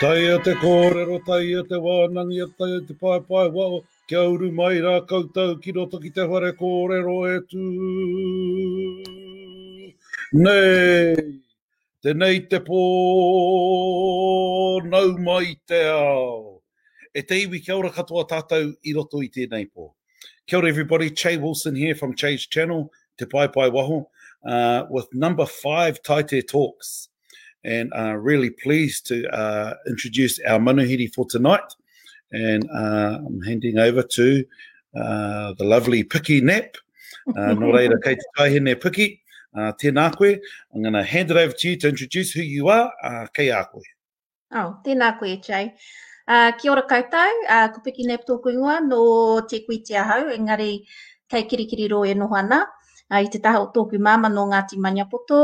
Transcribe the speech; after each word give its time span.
Tai 0.00 0.18
te 0.42 0.52
kōrero, 0.58 1.20
tai 1.22 1.54
te 1.68 1.78
wānangi, 1.78 2.42
tai 2.58 2.80
te 2.82 2.94
pai 2.98 3.20
pai 3.28 3.46
wao, 3.54 3.84
kia 4.10 4.24
uru 4.26 4.50
mai 4.50 4.80
rā 4.82 5.06
koutou, 5.06 5.54
ki 5.62 5.70
roto 5.76 6.00
ki 6.02 6.10
te 6.10 6.26
whare 6.26 6.50
kōrero 6.58 7.14
e 7.30 7.36
tū. 7.46 7.62
Nei, 10.34 11.14
te 12.02 12.14
nei 12.14 12.40
te 12.50 12.58
pō, 12.66 12.80
nau 14.90 15.14
mai 15.28 15.54
te 15.64 15.84
ao. 15.92 16.58
E 17.14 17.22
te 17.22 17.38
iwi 17.44 17.62
kia 17.62 17.78
ora 17.78 17.94
katoa 17.94 18.26
tātou 18.26 18.74
i 18.82 18.98
roto 18.98 19.22
i 19.22 19.30
tēnei 19.30 19.70
pō. 19.70 19.92
Kia 20.48 20.58
ora 20.58 20.68
everybody, 20.74 21.10
Che 21.10 21.36
Wilson 21.36 21.76
here 21.76 21.94
from 21.94 22.16
Che's 22.16 22.48
Channel, 22.48 22.90
Te 23.16 23.26
Pai 23.26 23.46
Pai 23.46 23.70
Waho, 23.70 24.06
uh, 24.44 24.86
with 24.90 25.06
number 25.14 25.46
five 25.46 26.02
Taite 26.02 26.42
Talks 26.48 27.13
and 27.64 27.92
uh, 27.94 28.14
really 28.14 28.50
pleased 28.50 29.06
to 29.06 29.28
uh, 29.30 29.74
introduce 29.86 30.38
our 30.40 30.58
manuhiri 30.58 31.12
for 31.14 31.26
tonight. 31.26 31.74
And 32.32 32.68
uh, 32.70 33.20
I'm 33.26 33.40
handing 33.42 33.78
over 33.78 34.02
to 34.02 34.44
uh, 34.96 35.54
the 35.54 35.64
lovely 35.64 36.04
Piki 36.04 36.42
Nap. 36.42 36.76
Uh, 37.28 37.54
no 37.60 37.72
reira 37.72 38.02
kei 38.02 38.14
te 38.14 38.26
taihene 38.38 38.76
Piki. 38.76 39.20
Uh, 39.54 39.72
tēnā 39.72 40.16
koe. 40.16 40.36
I'm 40.74 40.82
going 40.82 40.94
to 40.94 41.04
hand 41.04 41.30
it 41.30 41.36
over 41.36 41.52
to 41.52 41.68
you 41.68 41.76
to 41.76 41.88
introduce 41.88 42.32
who 42.32 42.42
you 42.42 42.68
are. 42.68 42.92
Uh, 43.02 43.26
kei 43.32 43.50
a 43.50 43.64
koe. 43.64 43.82
Oh, 44.52 44.78
tēnā 44.84 45.18
koe, 45.18 45.36
Jay. 45.36 45.74
Uh, 46.26 46.52
kia 46.58 46.72
ora 46.72 46.82
koutou, 46.88 47.42
uh, 47.48 47.68
ko 47.68 47.80
Piki 47.84 48.06
Nap 48.08 48.26
tōku 48.26 48.50
ingoa 48.50 48.80
no 48.80 49.40
te 49.46 49.64
kui 49.66 49.78
te 49.84 49.94
ahau, 49.94 50.30
engari 50.32 50.86
kei 51.30 51.44
kirikiri 51.44 51.90
ro 51.90 52.02
e 52.04 52.14
noho 52.14 52.34
ana 52.34 52.62
uh, 52.62 52.83
i 53.10 53.28
te 53.30 53.38
taha 53.38 53.60
o 53.62 53.68
tōku 53.74 53.98
māma 54.00 54.30
no 54.32 54.46
Ngāti 54.48 54.78
Maniapoto, 54.80 55.40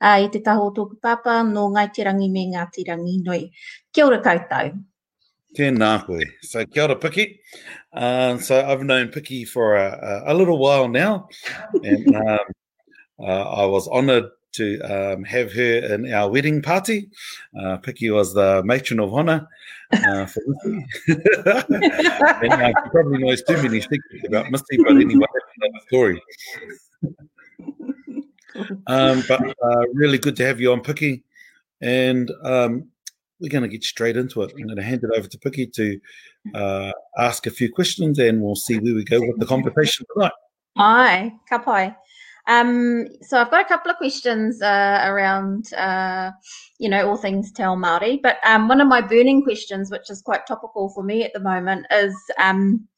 uh, 0.00 0.18
i 0.20 0.28
te 0.28 0.40
taha 0.44 0.60
o 0.60 0.70
tōku 0.74 1.00
papa 1.00 1.42
no 1.44 1.68
Ngāi 1.70 1.92
Te 1.92 2.04
Rangi 2.04 2.30
me 2.30 2.46
Ngāti 2.52 2.86
Ranginui. 2.88 3.50
Kia 3.92 4.06
ora 4.06 4.20
koutou. 4.22 4.74
Tēnā 5.56 5.92
koe. 6.06 6.24
So 6.42 6.64
kia 6.66 6.84
ora 6.84 6.96
Piki. 6.96 7.38
Uh, 7.92 8.38
so 8.38 8.60
I've 8.60 8.82
known 8.82 9.08
Piki 9.08 9.46
for 9.48 9.76
a, 9.76 10.24
a, 10.26 10.32
a 10.32 10.34
little 10.34 10.58
while 10.58 10.88
now, 10.88 11.28
and 11.82 12.16
um, 12.16 12.38
uh, 13.20 13.42
I 13.62 13.64
was 13.66 13.88
honoured 13.88 14.30
to 14.52 14.80
um, 14.80 15.24
have 15.24 15.52
her 15.52 15.94
in 15.94 16.12
our 16.12 16.30
wedding 16.30 16.62
party. 16.62 17.08
Uh, 17.58 17.78
Piki 17.78 18.14
was 18.14 18.34
the 18.34 18.62
matron 18.64 19.00
of 19.00 19.12
honour 19.14 19.48
uh, 19.92 20.26
for 20.26 20.42
and 21.08 22.52
uh, 22.52 22.68
she 22.68 22.90
probably 22.90 23.18
knows 23.18 23.42
too 23.42 23.56
many 23.62 23.80
secrets 23.80 24.26
about 24.26 24.50
Misty, 24.50 24.76
but 24.78 24.96
anyway, 24.96 25.26
that's 25.32 25.56
another 25.56 25.84
story. 25.86 26.22
Um, 28.86 29.22
but 29.28 29.40
uh, 29.40 29.84
really 29.92 30.18
good 30.18 30.36
to 30.36 30.46
have 30.46 30.60
you 30.60 30.72
on, 30.72 30.80
Piki. 30.80 31.22
And 31.80 32.30
um, 32.42 32.88
we're 33.40 33.50
going 33.50 33.62
to 33.62 33.68
get 33.68 33.84
straight 33.84 34.16
into 34.16 34.42
it. 34.42 34.52
I'm 34.56 34.66
going 34.66 34.76
to 34.76 34.82
hand 34.82 35.04
it 35.04 35.16
over 35.16 35.28
to 35.28 35.38
Piki 35.38 35.72
to 35.74 36.00
uh, 36.54 36.92
ask 37.18 37.46
a 37.46 37.50
few 37.50 37.72
questions, 37.72 38.18
and 38.18 38.42
we'll 38.42 38.56
see 38.56 38.78
where 38.78 38.94
we 38.94 39.04
go 39.04 39.20
with 39.20 39.38
the 39.38 39.46
conversation 39.46 40.06
tonight. 40.12 40.32
Hi, 40.76 41.32
ka 41.48 41.58
pai. 41.58 41.94
Um, 42.48 43.06
so 43.20 43.38
I've 43.38 43.50
got 43.50 43.60
a 43.60 43.68
couple 43.68 43.90
of 43.90 43.98
questions 43.98 44.62
uh, 44.62 45.02
around, 45.04 45.72
uh, 45.74 46.30
you 46.78 46.88
know, 46.88 47.06
all 47.06 47.16
things 47.18 47.52
Te 47.52 47.62
Ao 47.62 47.76
Māori. 47.76 48.20
But 48.22 48.38
um, 48.44 48.68
one 48.68 48.80
of 48.80 48.88
my 48.88 49.02
burning 49.02 49.42
questions, 49.42 49.90
which 49.90 50.08
is 50.08 50.22
quite 50.22 50.46
topical 50.46 50.88
for 50.88 51.04
me 51.04 51.24
at 51.24 51.34
the 51.34 51.40
moment, 51.40 51.86
is 51.92 52.14
um, 52.38 52.88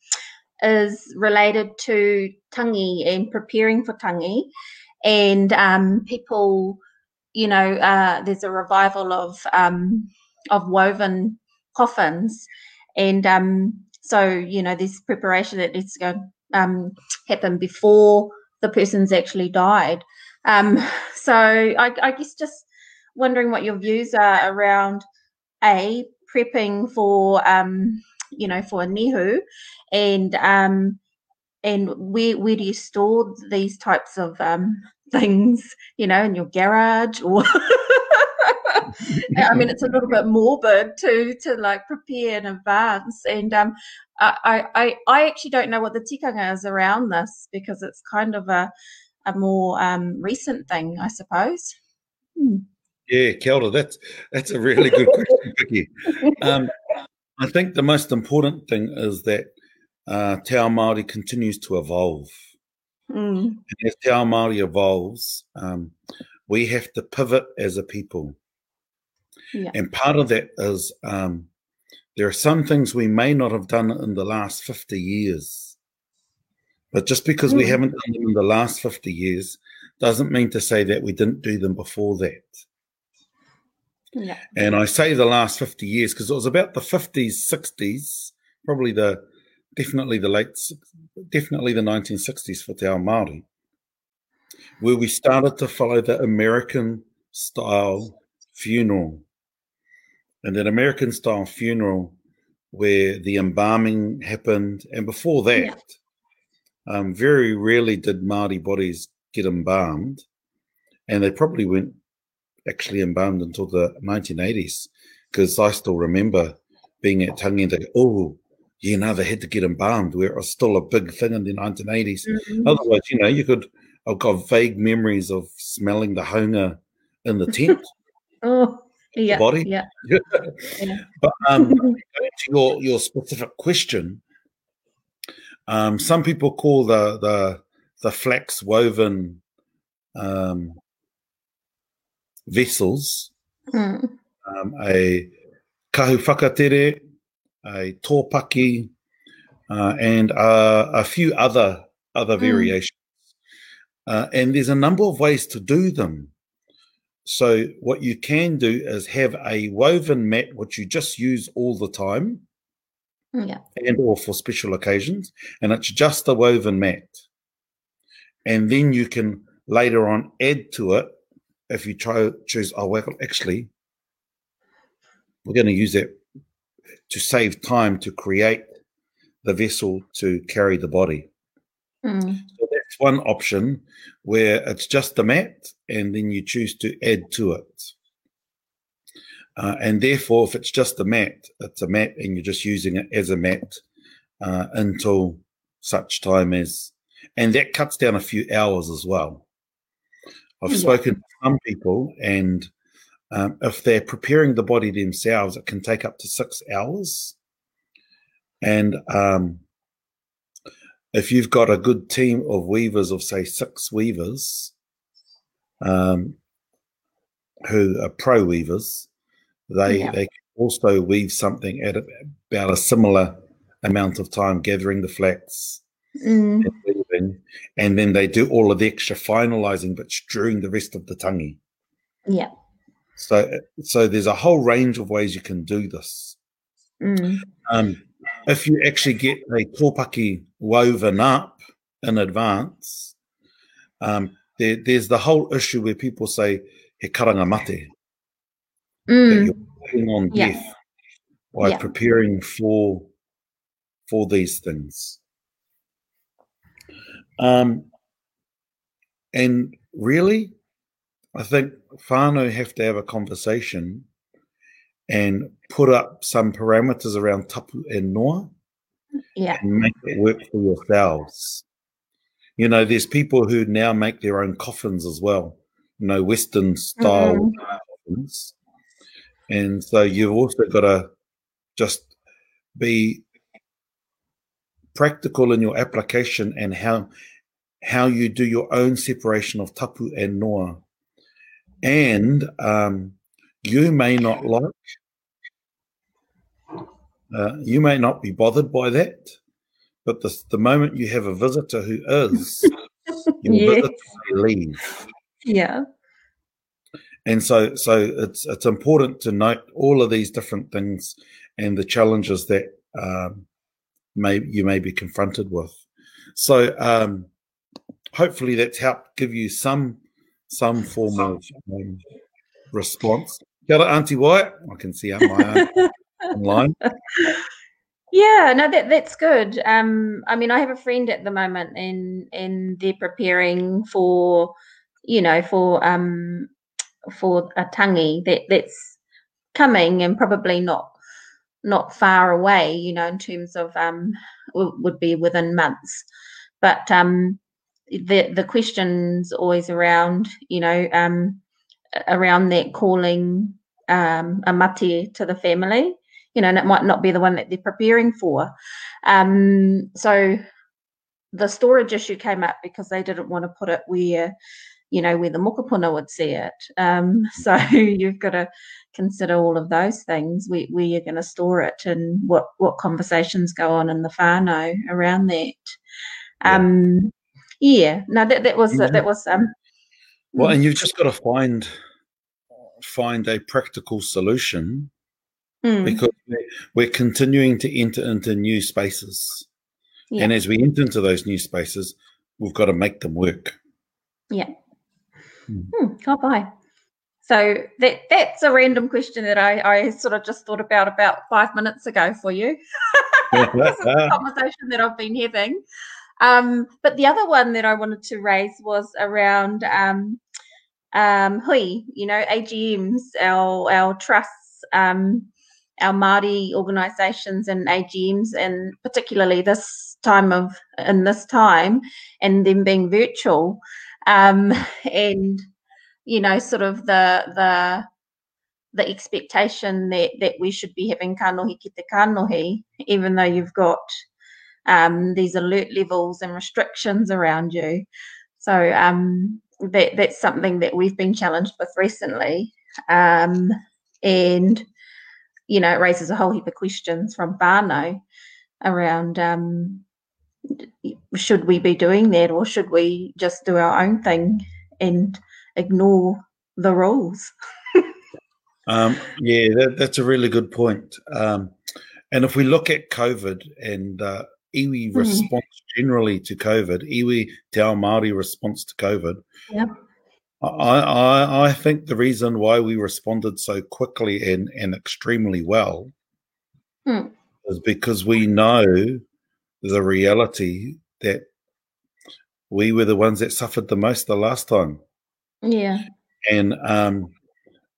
is 0.63 1.13
related 1.17 1.71
to 1.81 2.31
tangi 2.53 3.05
and 3.07 3.31
preparing 3.31 3.85
for 3.85 3.95
tangi, 3.95 4.45
and 5.05 5.53
um, 5.53 6.05
people, 6.07 6.79
you 7.33 7.49
know, 7.49 7.75
uh, 7.75 8.23
there's 8.23 8.45
a 8.45 8.51
revival 8.51 9.13
of 9.13 9.39
um, 9.53 10.09
of 10.51 10.69
woven 10.69 11.39
coffins, 11.77 12.47
and 12.97 13.27
um, 13.27 13.73
so 14.03 14.29
you 14.29 14.63
know, 14.63 14.75
there's 14.75 15.01
preparation 15.07 15.59
that 15.59 15.73
needs 15.73 15.95
to 15.95 16.01
go 16.01 16.15
um, 16.55 16.93
happen 17.29 17.59
before 17.59 18.31
the 18.63 18.69
person's 18.69 19.13
actually 19.13 19.49
died. 19.49 20.05
Um, 20.45 20.79
so 21.15 21.35
I, 21.35 21.95
I 22.03 22.13
guess 22.13 22.35
just 22.35 22.65
wondering 23.15 23.51
what 23.51 23.65
your 23.65 23.77
views 23.77 24.15
are 24.15 24.53
around 24.53 25.03
a 25.63 26.05
prepping 26.35 26.93
for 26.93 27.47
um, 27.49 28.01
you 28.31 28.49
know 28.49 28.63
for 28.63 28.83
a 28.83 28.87
nihu 28.87 29.39
and 29.93 30.35
um, 30.37 30.99
and 31.63 31.91
where 31.97 32.39
where 32.39 32.57
do 32.57 32.65
you 32.65 32.75
store 32.75 33.35
these 33.51 33.77
types 33.79 34.19
of 34.19 34.41
um, 34.41 34.81
things 35.13 35.75
you 35.97 36.07
know 36.07 36.23
in 36.23 36.35
your 36.35 36.47
garage 36.47 37.21
or 37.23 37.45
I 39.37 39.55
mean, 39.55 39.69
it's 39.69 39.83
a 39.83 39.89
little 39.89 40.09
bit 40.09 40.27
morbid 40.27 40.97
to 40.99 41.35
to 41.43 41.55
like 41.55 41.87
prepare 41.87 42.39
in 42.39 42.47
advance, 42.47 43.23
and 43.29 43.53
um, 43.55 43.75
I, 44.21 44.67
I 44.75 44.97
I 45.07 45.27
actually 45.29 45.51
don't 45.51 45.71
know 45.71 45.81
what 45.81 45.95
the 45.95 46.01
tikanga 46.01 46.53
is 46.53 46.65
around 46.65 47.11
this 47.11 47.49
because 47.53 47.83
it's 47.83 48.03
kind 48.11 48.35
of 48.35 48.49
a 48.49 48.71
a 49.27 49.39
more 49.39 49.81
um, 49.81 50.21
recent 50.21 50.69
thing, 50.69 50.99
I 51.01 51.09
suppose. 51.09 51.75
Hmm. 52.39 52.57
Yeah, 53.09 53.33
Kelda, 53.33 53.71
that's 53.71 53.99
that's 54.33 54.51
a 54.51 54.61
really 54.61 54.91
good 54.91 55.09
question, 55.09 55.55
Vicky. 55.59 55.89
Um, 56.43 56.69
I 57.41 57.47
think 57.47 57.75
the 57.75 57.83
most 57.83 58.13
important 58.13 58.69
thing 58.69 58.93
is 58.97 59.23
that 59.23 59.47
uh, 60.07 60.37
Te 60.45 60.57
Ao 60.57 60.69
Māori 60.69 61.07
continues 61.07 61.59
to 61.61 61.79
evolve. 61.79 62.29
Mm. 63.11 63.45
And 63.45 63.87
as 63.87 63.97
Te 64.03 64.11
Ao 64.11 64.25
Māori 64.25 64.63
evolves, 64.63 65.45
um, 65.57 65.91
we 66.49 66.67
have 66.67 66.93
to 66.93 67.03
pivot 67.03 67.47
as 67.59 67.79
a 67.79 67.83
people. 67.83 68.35
Yeah. 69.55 69.71
And 69.75 69.91
part 69.91 70.17
of 70.17 70.29
that 70.29 70.51
is 70.59 70.93
um, 71.03 71.47
there 72.17 72.29
are 72.29 72.33
some 72.33 72.65
things 72.65 72.95
we 72.95 73.09
may 73.09 73.33
not 73.33 73.53
have 73.53 73.69
done 73.69 73.91
in 73.91 74.15
the 74.15 74.25
last 74.25 74.63
50 74.65 75.01
years. 75.01 75.79
But 76.93 77.07
just 77.07 77.25
because 77.25 77.55
mm. 77.55 77.59
we 77.59 77.67
haven't 77.67 77.93
done 77.93 78.13
them 78.13 78.29
in 78.29 78.35
the 78.35 78.43
last 78.43 78.81
50 78.81 79.11
years 79.11 79.59
doesn't 79.99 80.31
mean 80.31 80.51
to 80.51 80.61
say 80.61 80.85
that 80.85 81.03
we 81.03 81.13
didn't 81.13 81.41
do 81.41 81.59
them 81.59 81.75
before 81.75 82.19
that. 82.19 82.43
Yeah. 84.13 84.39
And 84.57 84.75
I 84.75 84.87
say 84.87 85.15
the 85.15 85.25
last 85.25 85.59
50 85.59 85.87
years 85.87 86.13
because 86.13 86.31
it 86.31 86.35
was 86.35 86.47
about 86.47 86.75
the 86.75 86.81
50s, 86.81 87.51
60s, 87.51 88.33
probably 88.65 88.93
the 88.93 89.23
definitely 89.77 90.19
the 90.19 90.29
late, 90.29 90.59
definitely 91.29 91.73
the 91.73 91.81
1960s 91.81 92.63
for 92.63 92.75
Te 92.75 92.87
Ao 92.87 92.99
Māori, 92.99 93.45
where 94.81 94.97
we 94.97 95.07
started 95.07 95.57
to 95.59 95.69
follow 95.69 96.01
the 96.01 96.21
American 96.21 97.05
style 97.31 98.21
funeral. 98.55 99.23
And 100.43 100.57
that 100.57 100.67
American 100.67 101.13
style 101.13 101.45
funeral 101.45 102.15
where 102.71 103.19
the 103.19 103.37
embalming 103.37 104.23
happened. 104.23 104.85
And 104.93 105.05
before 105.07 105.43
that, 105.45 105.83
yeah. 106.87 106.95
um, 106.95 107.15
very 107.15 107.55
rarely 107.55 107.97
did 107.97 108.23
Māori 108.23 108.63
bodies 108.63 109.09
get 109.35 109.47
embalmed. 109.47 110.23
And 111.09 111.23
they 111.23 111.31
probably 111.31 111.67
weren't 111.67 111.95
actually 112.69 113.01
embalmed 113.01 113.43
until 113.43 113.67
the 113.67 113.95
1980s. 114.03 114.89
Because 115.31 115.59
I 115.59 115.71
still 115.71 115.97
remember 115.97 116.55
being 117.03 117.23
at 117.23 117.37
Tangi 117.37 117.65
and 117.65 117.87
oh, 117.95 118.37
you 118.81 118.97
know, 118.97 119.13
they 119.13 119.25
had 119.25 119.41
to 119.43 119.47
get 119.47 119.63
embalmed, 119.63 120.15
where 120.15 120.29
it 120.29 120.37
was 120.37 120.51
still 120.51 120.77
a 120.77 120.81
big 120.81 121.13
thing 121.13 121.35
in 121.35 121.45
the 121.45 121.55
1980s. 121.55 122.27
Mm-hmm. 122.27 122.67
Otherwise, 122.67 123.03
you 123.11 123.19
know, 123.19 123.29
you 123.29 123.45
could, 123.45 123.67
I've 124.07 124.19
got 124.19 124.49
vague 124.49 124.79
memories 124.79 125.31
of 125.31 125.49
smelling 125.57 126.15
the 126.15 126.23
hunga 126.23 126.79
in 127.25 127.39
the 127.39 127.47
tent. 127.47 127.87
oh, 128.43 128.79
yeah. 129.15 129.39
Body. 129.39 129.65
Yeah. 129.67 129.85
yeah. 130.81 130.99
But 131.21 131.33
um, 131.49 131.69
to 131.95 131.95
your, 132.49 132.83
your 132.83 132.99
specific 132.99 133.55
question, 133.59 134.23
um, 135.69 135.99
some 135.99 136.23
people 136.23 136.55
call 136.55 136.87
the, 136.87 137.19
the, 137.19 137.63
the 138.03 138.11
flax 138.11 138.63
woven 138.63 139.43
um, 140.17 140.73
vessels 142.47 143.31
mm. 143.73 144.19
um, 144.47 144.75
a 144.83 145.29
kahu 145.93 147.01
a 147.67 147.93
tōpaki, 148.03 148.89
uh, 149.71 149.95
and 150.01 150.33
uh, 150.33 150.91
a 150.95 151.05
few 151.05 151.35
other 151.35 151.85
other 152.15 152.37
mm. 152.37 152.41
variations. 152.41 152.97
Uh, 154.07 154.27
and 154.33 154.55
there's 154.55 154.69
a 154.69 154.75
number 154.75 155.05
of 155.05 155.21
ways 155.21 155.47
to 155.47 155.61
do 155.61 155.91
them. 155.91 156.29
So 157.25 157.67
what 157.81 158.03
you 158.03 158.17
can 158.17 158.57
do 158.57 158.83
is 158.85 159.07
have 159.09 159.37
a 159.47 159.69
woven 159.69 160.29
mat 160.29 160.47
which 160.55 160.79
you 160.79 160.87
just 160.87 161.19
use 161.19 161.49
all 161.55 161.79
the 161.79 161.91
time, 161.91 162.41
yeah, 163.33 163.59
and 163.77 163.99
or 164.01 164.17
for 164.17 164.33
special 164.33 164.75
occasions, 164.75 165.33
and 165.63 165.73
it's 165.73 165.91
just 165.93 166.27
a 166.27 166.35
woven 166.35 166.81
mat. 166.81 167.09
And 168.47 168.71
then 168.71 168.93
you 168.93 169.07
can 169.07 169.45
later 169.69 170.09
on 170.09 170.33
add 170.41 170.73
to 170.73 170.95
it 170.95 171.07
if 171.71 171.87
you 171.87 171.95
try 171.95 172.31
choose. 172.47 172.73
Oh 172.77 172.87
well, 172.87 173.07
actually, 173.23 173.69
we're 175.45 175.55
going 175.55 175.67
to 175.67 175.73
use 175.73 175.95
it 175.95 176.19
to 177.11 177.19
save 177.19 177.63
time 177.63 177.99
to 178.01 178.13
create 178.13 178.65
the 179.45 179.55
vessel 179.55 180.03
to 180.15 180.41
carry 180.49 180.77
the 180.77 180.89
body. 180.89 181.31
Mm. 182.05 182.23
So 182.23 182.69
that's 182.71 182.99
one 182.99 183.21
option 183.21 183.83
where 184.23 184.63
it's 184.69 184.87
just 184.87 185.17
the 185.17 185.25
mat 185.25 185.69
and 185.89 186.15
then 186.15 186.31
you 186.31 186.43
choose 186.43 186.77
to 186.79 186.97
add 187.03 187.31
to 187.33 187.53
it. 187.53 187.83
Uh, 189.57 189.77
and 189.81 190.01
therefore, 190.01 190.47
if 190.47 190.55
it's 190.55 190.71
just 190.71 191.01
a 191.01 191.05
mat, 191.05 191.47
it's 191.61 191.83
a 191.83 191.89
mat 191.89 192.15
and 192.17 192.37
you're 192.37 192.45
just 192.45 192.65
using 192.65 192.97
it 192.97 193.07
as 193.13 193.31
a 193.31 193.37
mat 193.37 193.75
uh, 194.41 194.67
until 194.73 195.37
such 195.81 196.21
time 196.21 196.53
as, 196.53 196.93
and 197.37 197.53
that 197.55 197.73
cuts 197.73 197.97
down 197.97 198.15
a 198.15 198.21
few 198.21 198.47
hours 198.55 198.89
as 198.89 199.05
well. 199.05 199.47
I've 200.63 200.73
yeah. 200.73 200.79
spoken 200.79 201.15
to 201.17 201.23
some 201.43 201.59
people 201.67 202.13
and 202.23 202.69
um, 203.33 203.59
if 203.63 203.85
they're 203.85 204.01
preparing 204.01 204.55
the 204.55 204.63
body 204.63 204.91
themselves, 204.91 205.57
it 205.57 205.67
can 205.67 205.81
take 205.81 206.05
up 206.05 206.19
to 206.19 206.29
six 206.29 206.63
hours. 206.73 207.37
And 208.63 208.97
um, 209.09 209.61
if 211.13 211.31
you've 211.31 211.51
got 211.51 211.71
a 211.71 211.79
good 211.79 212.11
team 212.11 212.45
of 212.49 212.67
weavers 212.67 213.11
of, 213.11 213.23
say, 213.23 213.45
six 213.45 213.93
weavers 213.93 214.73
um, 215.81 216.35
who 217.69 218.01
are 218.03 218.11
pro 218.11 218.45
weavers, 218.45 219.09
they, 219.69 220.01
yeah. 220.01 220.11
they 220.11 220.27
can 220.27 220.43
also 220.57 221.01
weave 221.01 221.31
something 221.31 221.81
at 221.83 221.97
about 222.51 222.73
a 222.73 222.77
similar 222.77 223.37
amount 223.85 224.19
of 224.19 224.31
time, 224.31 224.61
gathering 224.61 225.03
the 225.03 225.09
flax 225.09 225.83
mm. 226.27 226.63
And. 227.21 227.39
And 227.77 227.99
then 227.99 228.13
they 228.13 228.27
do 228.27 228.49
all 228.51 228.71
of 228.73 228.79
the 228.79 228.87
extra 228.87 229.17
finalizing 229.17 229.97
but 229.97 230.11
during 230.31 230.61
the 230.61 230.71
rest 230.71 230.95
of 230.95 231.07
the 231.07 231.15
tangi. 231.15 231.57
Yeah. 232.27 232.51
So, 233.17 233.51
so 233.83 234.09
there's 234.09 234.27
a 234.27 234.35
whole 234.35 234.63
range 234.63 234.99
of 234.99 235.11
ways 235.11 235.35
you 235.35 235.41
can 235.41 235.65
do 235.65 235.89
this. 235.89 236.37
Mm. 237.03 237.39
Um, 237.71 238.03
if 238.47 238.67
you 238.67 238.83
actually 238.87 239.15
get 239.15 239.39
a 239.51 239.65
tōpaki 239.65 240.45
woven 240.59 241.21
up 241.21 241.61
in 242.03 242.19
advance, 242.19 243.15
um, 244.01 244.37
there, 244.59 244.77
there's 244.77 245.09
the 245.09 245.19
whole 245.19 245.53
issue 245.55 245.83
where 245.83 245.95
people 245.95 246.27
say 246.27 246.61
he 246.99 247.09
karanga 247.09 247.47
mate, 247.47 247.89
mm. 249.09 249.31
that 249.31 249.45
you're 249.45 249.55
working 249.81 250.09
on 250.09 250.31
yeah. 250.35 250.53
death 250.53 250.75
by 251.55 251.69
yeah. 251.69 251.79
preparing 251.79 252.41
for 252.41 253.03
for 254.09 254.27
these 254.27 254.61
things. 254.61 255.20
Um, 257.41 257.87
and 259.33 259.75
really, 259.95 260.53
I 261.35 261.43
think 261.43 261.73
whānau 262.09 262.51
have 262.51 262.75
to 262.77 262.85
have 262.85 262.97
a 262.97 263.03
conversation 263.03 264.05
and 265.09 265.51
put 265.71 265.89
up 265.89 266.23
some 266.23 266.53
parameters 266.53 267.17
around 267.17 267.49
tapu 267.49 267.83
and 267.89 268.13
noa 268.13 268.49
yeah. 269.35 269.59
and 269.61 269.73
make 269.73 269.95
it 270.05 270.21
work 270.21 270.39
for 270.53 270.63
yourselves. 270.63 271.65
You 272.57 272.69
know, 272.69 272.85
there's 272.85 273.07
people 273.07 273.49
who 273.49 273.65
now 273.65 273.93
make 273.93 274.21
their 274.21 274.43
own 274.43 274.55
coffins 274.57 275.07
as 275.07 275.21
well, 275.21 275.57
you 275.99 276.09
know, 276.09 276.23
Western 276.23 276.77
style 276.77 277.37
mm-hmm. 277.37 277.77
coffins. 278.07 278.55
And 279.49 279.83
so 279.83 280.03
you've 280.03 280.33
also 280.33 280.65
got 280.71 280.83
to 280.83 281.11
just 281.77 282.17
be 282.77 283.23
practical 284.95 285.53
in 285.53 285.61
your 285.61 285.77
application 285.77 286.55
and 286.59 286.75
how 286.75 287.09
how 287.83 288.07
you 288.07 288.29
do 288.29 288.45
your 288.45 288.73
own 288.75 288.97
separation 288.97 289.61
of 289.61 289.75
tapu 289.75 290.11
and 290.17 290.39
noa 290.39 290.77
and 291.83 292.49
um, 292.59 293.13
you 293.63 293.93
may 293.93 294.17
not 294.17 294.45
like, 294.45 294.65
uh, 297.35 297.57
you 297.61 297.81
may 297.81 297.99
not 297.99 298.23
be 298.23 298.33
bothered 298.33 298.73
by 298.73 298.91
that, 298.91 299.31
but 300.05 300.21
the, 300.21 300.37
the 300.51 300.59
moment 300.59 300.97
you 300.97 301.09
have 301.09 301.27
a 301.27 301.35
visitor 301.35 301.83
who 301.83 302.01
is, 302.07 302.65
your 303.43 303.55
yes. 303.55 303.75
visitor 303.75 303.95
may 304.31 304.43
leave. 304.43 305.07
Yeah. 305.45 305.85
And 307.27 307.43
so, 307.43 307.75
so 307.75 308.01
it's 308.01 308.47
it's 308.47 308.65
important 308.65 309.21
to 309.21 309.33
note 309.33 309.63
all 309.75 310.03
of 310.03 310.11
these 310.11 310.31
different 310.31 310.73
things 310.73 311.17
and 311.59 311.77
the 311.77 311.85
challenges 311.85 312.47
that 312.47 312.65
um, 312.99 313.47
may 314.21 314.41
you 314.45 314.65
may 314.65 314.79
be 314.79 314.93
confronted 314.93 315.51
with. 315.51 315.75
So, 316.35 316.75
um, 316.79 317.27
hopefully, 318.13 318.55
that's 318.55 318.79
helped 318.79 319.17
give 319.17 319.35
you 319.35 319.49
some 319.49 319.99
some 320.49 320.83
form 320.83 321.19
of 321.21 321.45
um, 321.73 321.99
response. 322.73 323.41
Kia 323.67 323.83
Auntie 323.83 324.17
White. 324.17 324.53
I 324.71 324.75
can 324.79 324.93
see 324.93 325.13
out 325.13 325.23
my 325.23 325.91
online. 326.25 326.75
Yeah, 328.13 328.53
no, 328.57 328.69
that 328.71 328.89
that's 328.89 329.15
good. 329.15 329.61
Um, 329.65 330.25
I 330.27 330.35
mean, 330.35 330.51
I 330.51 330.59
have 330.59 330.71
a 330.71 330.77
friend 330.77 331.09
at 331.11 331.23
the 331.23 331.31
moment, 331.31 331.77
and 331.77 332.29
and 332.33 332.79
they're 332.81 332.95
preparing 332.99 333.85
for, 333.85 334.55
you 335.05 335.23
know, 335.23 335.43
for 335.43 335.85
um, 335.87 336.49
for 337.19 337.51
a 337.57 337.65
tangi 337.67 338.23
that 338.27 338.43
that's 338.49 338.99
coming, 339.55 340.03
and 340.03 340.19
probably 340.19 340.61
not 340.61 340.91
not 341.65 341.95
far 341.95 342.33
away. 342.33 342.75
You 342.75 342.93
know, 342.93 343.07
in 343.07 343.19
terms 343.19 343.57
of 343.57 343.77
um, 343.77 344.13
would 344.55 344.99
be 345.01 345.15
within 345.15 345.55
months, 345.55 346.05
but 346.61 346.91
um, 346.91 347.39
the 347.91 348.31
the 348.33 348.45
questions 348.45 349.33
always 349.33 349.69
around 349.69 350.29
you 350.49 350.61
know 350.61 350.89
um, 350.93 351.41
around 352.09 352.51
that 352.51 352.73
calling 352.73 353.53
um, 353.89 354.43
a 354.47 354.53
mate 354.53 355.15
to 355.15 355.27
the 355.27 355.35
family 355.35 355.95
you 356.35 356.43
know 356.43 356.49
and 356.49 356.59
it 356.59 356.65
might 356.65 356.85
not 356.85 357.03
be 357.03 357.11
the 357.11 357.21
one 357.21 357.35
that 357.35 357.51
they're 357.51 357.59
preparing 357.59 358.13
for 358.13 358.51
um, 359.05 359.91
so 359.97 360.39
the 361.33 361.49
storage 361.49 361.93
issue 361.93 362.17
came 362.17 362.45
up 362.45 362.57
because 362.63 362.89
they 362.89 363.03
didn't 363.03 363.29
want 363.29 363.45
to 363.45 363.55
put 363.59 363.69
it 363.69 363.83
where 363.87 364.33
you 364.91 365.01
know 365.01 365.17
where 365.17 365.31
the 365.31 365.39
mokopuna 365.39 365.93
would 365.93 366.11
see 366.11 366.31
it. 366.31 366.53
Um, 366.77 367.23
so 367.43 367.57
you've 367.71 368.19
got 368.19 368.31
to 368.31 368.49
consider 368.95 369.37
all 369.37 369.57
of 369.57 369.69
those 369.69 370.03
things 370.03 370.47
where, 370.49 370.67
where 370.71 370.85
you're 370.85 371.01
going 371.01 371.15
to 371.15 371.23
store 371.23 371.63
it 371.63 371.83
and 371.85 372.21
what 372.27 372.47
what 372.59 372.79
conversations 372.79 373.53
go 373.53 373.71
on 373.71 373.89
in 373.89 374.03
the 374.03 374.11
whānau 374.11 374.75
around 374.91 375.29
that. 375.29 375.55
Um, 376.43 377.13
yeah 377.61 378.03
no 378.09 378.25
that, 378.25 378.43
that 378.43 378.57
was 378.57 378.77
that 378.79 379.05
was 379.05 379.27
um 379.27 379.47
well 380.33 380.49
mm. 380.49 380.55
and 380.55 380.65
you've 380.65 380.75
just 380.75 380.97
got 380.97 381.05
to 381.05 381.13
find 381.13 381.69
find 382.83 383.29
a 383.29 383.39
practical 383.41 384.01
solution 384.01 384.91
mm. 385.65 385.85
because 385.85 386.09
we're 386.75 386.89
continuing 386.89 387.59
to 387.59 387.79
enter 387.79 388.03
into 388.11 388.35
new 388.35 388.63
spaces. 388.63 389.47
Yeah. 390.11 390.25
and 390.25 390.33
as 390.33 390.49
we 390.49 390.61
enter 390.61 390.83
into 390.83 391.01
those 391.01 391.27
new 391.27 391.39
spaces 391.39 391.95
we've 392.39 392.55
got 392.55 392.65
to 392.65 392.73
make 392.73 393.01
them 393.01 393.15
work. 393.15 393.53
Yeah 394.31 394.49
Hmm, 395.51 395.95
oh 396.07 396.17
boy. 396.17 396.47
So 397.23 397.55
that 397.79 398.01
that's 398.11 398.43
a 398.43 398.51
random 398.51 398.89
question 398.89 399.25
that 399.25 399.39
I, 399.39 399.61
I 399.61 399.91
sort 399.91 400.15
of 400.15 400.25
just 400.25 400.47
thought 400.47 400.61
about 400.61 400.89
about 400.89 401.19
five 401.31 401.55
minutes 401.55 401.87
ago 401.87 402.13
for 402.15 402.33
you. 402.33 402.57
this 403.33 403.79
is 403.79 403.87
a 403.87 404.09
conversation 404.13 404.69
that 404.71 404.81
I've 404.81 404.99
been 404.99 405.15
having. 405.15 405.63
Um, 406.21 406.67
but 406.83 406.97
the 406.97 407.07
other 407.07 407.27
one 407.29 407.53
that 407.53 407.65
I 407.65 407.75
wanted 407.75 408.03
to 408.05 408.19
raise 408.19 408.53
was 408.61 408.91
around 408.99 409.65
um, 409.65 410.19
um, 410.93 411.41
hui, 411.41 411.85
you 411.95 412.07
know, 412.07 412.25
AGMs, 412.29 413.01
our 413.21 413.71
our 413.71 413.95
trusts, 413.95 414.65
um, 414.73 415.27
our 415.81 415.95
Māori 415.95 416.53
organisations 416.53 417.49
and 417.49 417.67
AGMs, 417.69 418.31
and 418.37 418.75
particularly 418.83 419.41
this 419.41 419.97
time 420.03 420.33
of 420.33 420.55
in 420.79 421.05
this 421.05 421.25
time, 421.27 421.81
and 422.21 422.47
them 422.47 422.65
being 422.65 422.91
virtual, 422.91 423.61
um, 424.07 424.53
and 424.91 425.41
you 426.05 426.21
know, 426.21 426.39
sort 426.39 426.63
of 426.63 426.87
the 426.87 427.25
the 427.35 427.85
the 428.73 428.89
expectation 428.89 429.91
that 429.91 430.13
that 430.21 430.35
we 430.41 430.51
should 430.51 430.75
be 430.75 430.89
having 430.89 431.17
kanohi 431.17 431.59
ki 431.61 431.71
te 431.77 431.85
kanohi, 431.93 432.63
even 432.87 433.15
though 433.15 433.25
you've 433.25 433.55
got 433.55 433.79
um, 434.67 435.15
these 435.15 435.35
alert 435.35 435.69
levels 435.73 436.23
and 436.23 436.35
restrictions 436.35 437.11
around 437.11 437.53
you. 437.53 437.85
So 438.39 438.73
um, 438.73 439.41
that 439.61 439.97
that's 439.97 440.21
something 440.21 440.61
that 440.61 440.77
we've 440.77 440.97
been 440.97 441.15
challenged 441.15 441.53
with 441.59 441.71
recently, 441.77 442.53
um, 442.89 443.51
and 444.03 444.65
you 445.49 445.61
know 445.61 445.73
it 445.73 445.81
raises 445.81 446.11
a 446.11 446.17
whole 446.17 446.33
heap 446.33 446.47
of 446.47 446.55
questions 446.55 447.15
from 447.15 447.39
whānau 447.39 448.01
around 448.65 449.19
um, 449.19 449.85
should 451.17 451.45
we 451.45 451.59
be 451.59 451.75
doing 451.75 452.11
that 452.11 452.31
or 452.31 452.45
should 452.45 452.71
we 452.71 453.13
just 453.17 453.45
do 453.45 453.57
our 453.57 453.83
own 453.83 454.03
thing 454.03 454.45
and 454.81 455.19
ignore 455.57 456.21
the 456.57 456.75
rules? 456.75 457.33
um, 458.67 458.97
yeah, 459.21 459.49
that, 459.55 459.75
that's 459.77 459.99
a 459.99 460.05
really 460.05 460.29
good 460.29 460.51
point. 460.51 460.95
Um, 461.13 461.51
and 462.13 462.25
if 462.25 462.37
we 462.37 462.45
look 462.45 462.71
at 462.71 462.91
COVID 462.91 463.43
and 463.63 464.01
uh, 464.03 464.25
iwi 464.55 464.93
mm. 464.93 464.97
response 464.97 465.63
generally 465.77 466.19
to 466.21 466.37
COVID, 466.37 466.83
iwi 466.91 467.29
te 467.53 467.61
ao 467.61 467.75
Māori 467.75 468.17
response 468.17 468.65
to 468.65 468.75
COVID. 468.77 469.23
Yeah. 469.51 469.67
I, 470.43 470.81
I, 470.81 471.47
I 471.49 471.53
think 471.53 471.87
the 471.87 471.97
reason 471.97 472.39
why 472.39 472.61
we 472.61 472.77
responded 472.77 473.39
so 473.39 473.61
quickly 473.61 474.33
and, 474.33 474.49
and 474.59 474.75
extremely 474.75 475.45
well 475.45 475.93
mm. 476.89 477.11
is 477.47 477.59
because 477.61 478.07
we 478.07 478.27
know 478.27 478.65
the 479.63 479.83
reality 479.83 480.77
that 481.01 481.23
we 482.51 482.73
were 482.73 482.85
the 482.85 482.97
ones 482.97 483.21
that 483.21 483.33
suffered 483.33 483.69
the 483.69 483.77
most 483.77 484.07
the 484.07 484.17
last 484.17 484.49
time. 484.49 484.81
Yeah. 485.43 485.79
And 486.31 486.55
um, 486.67 487.13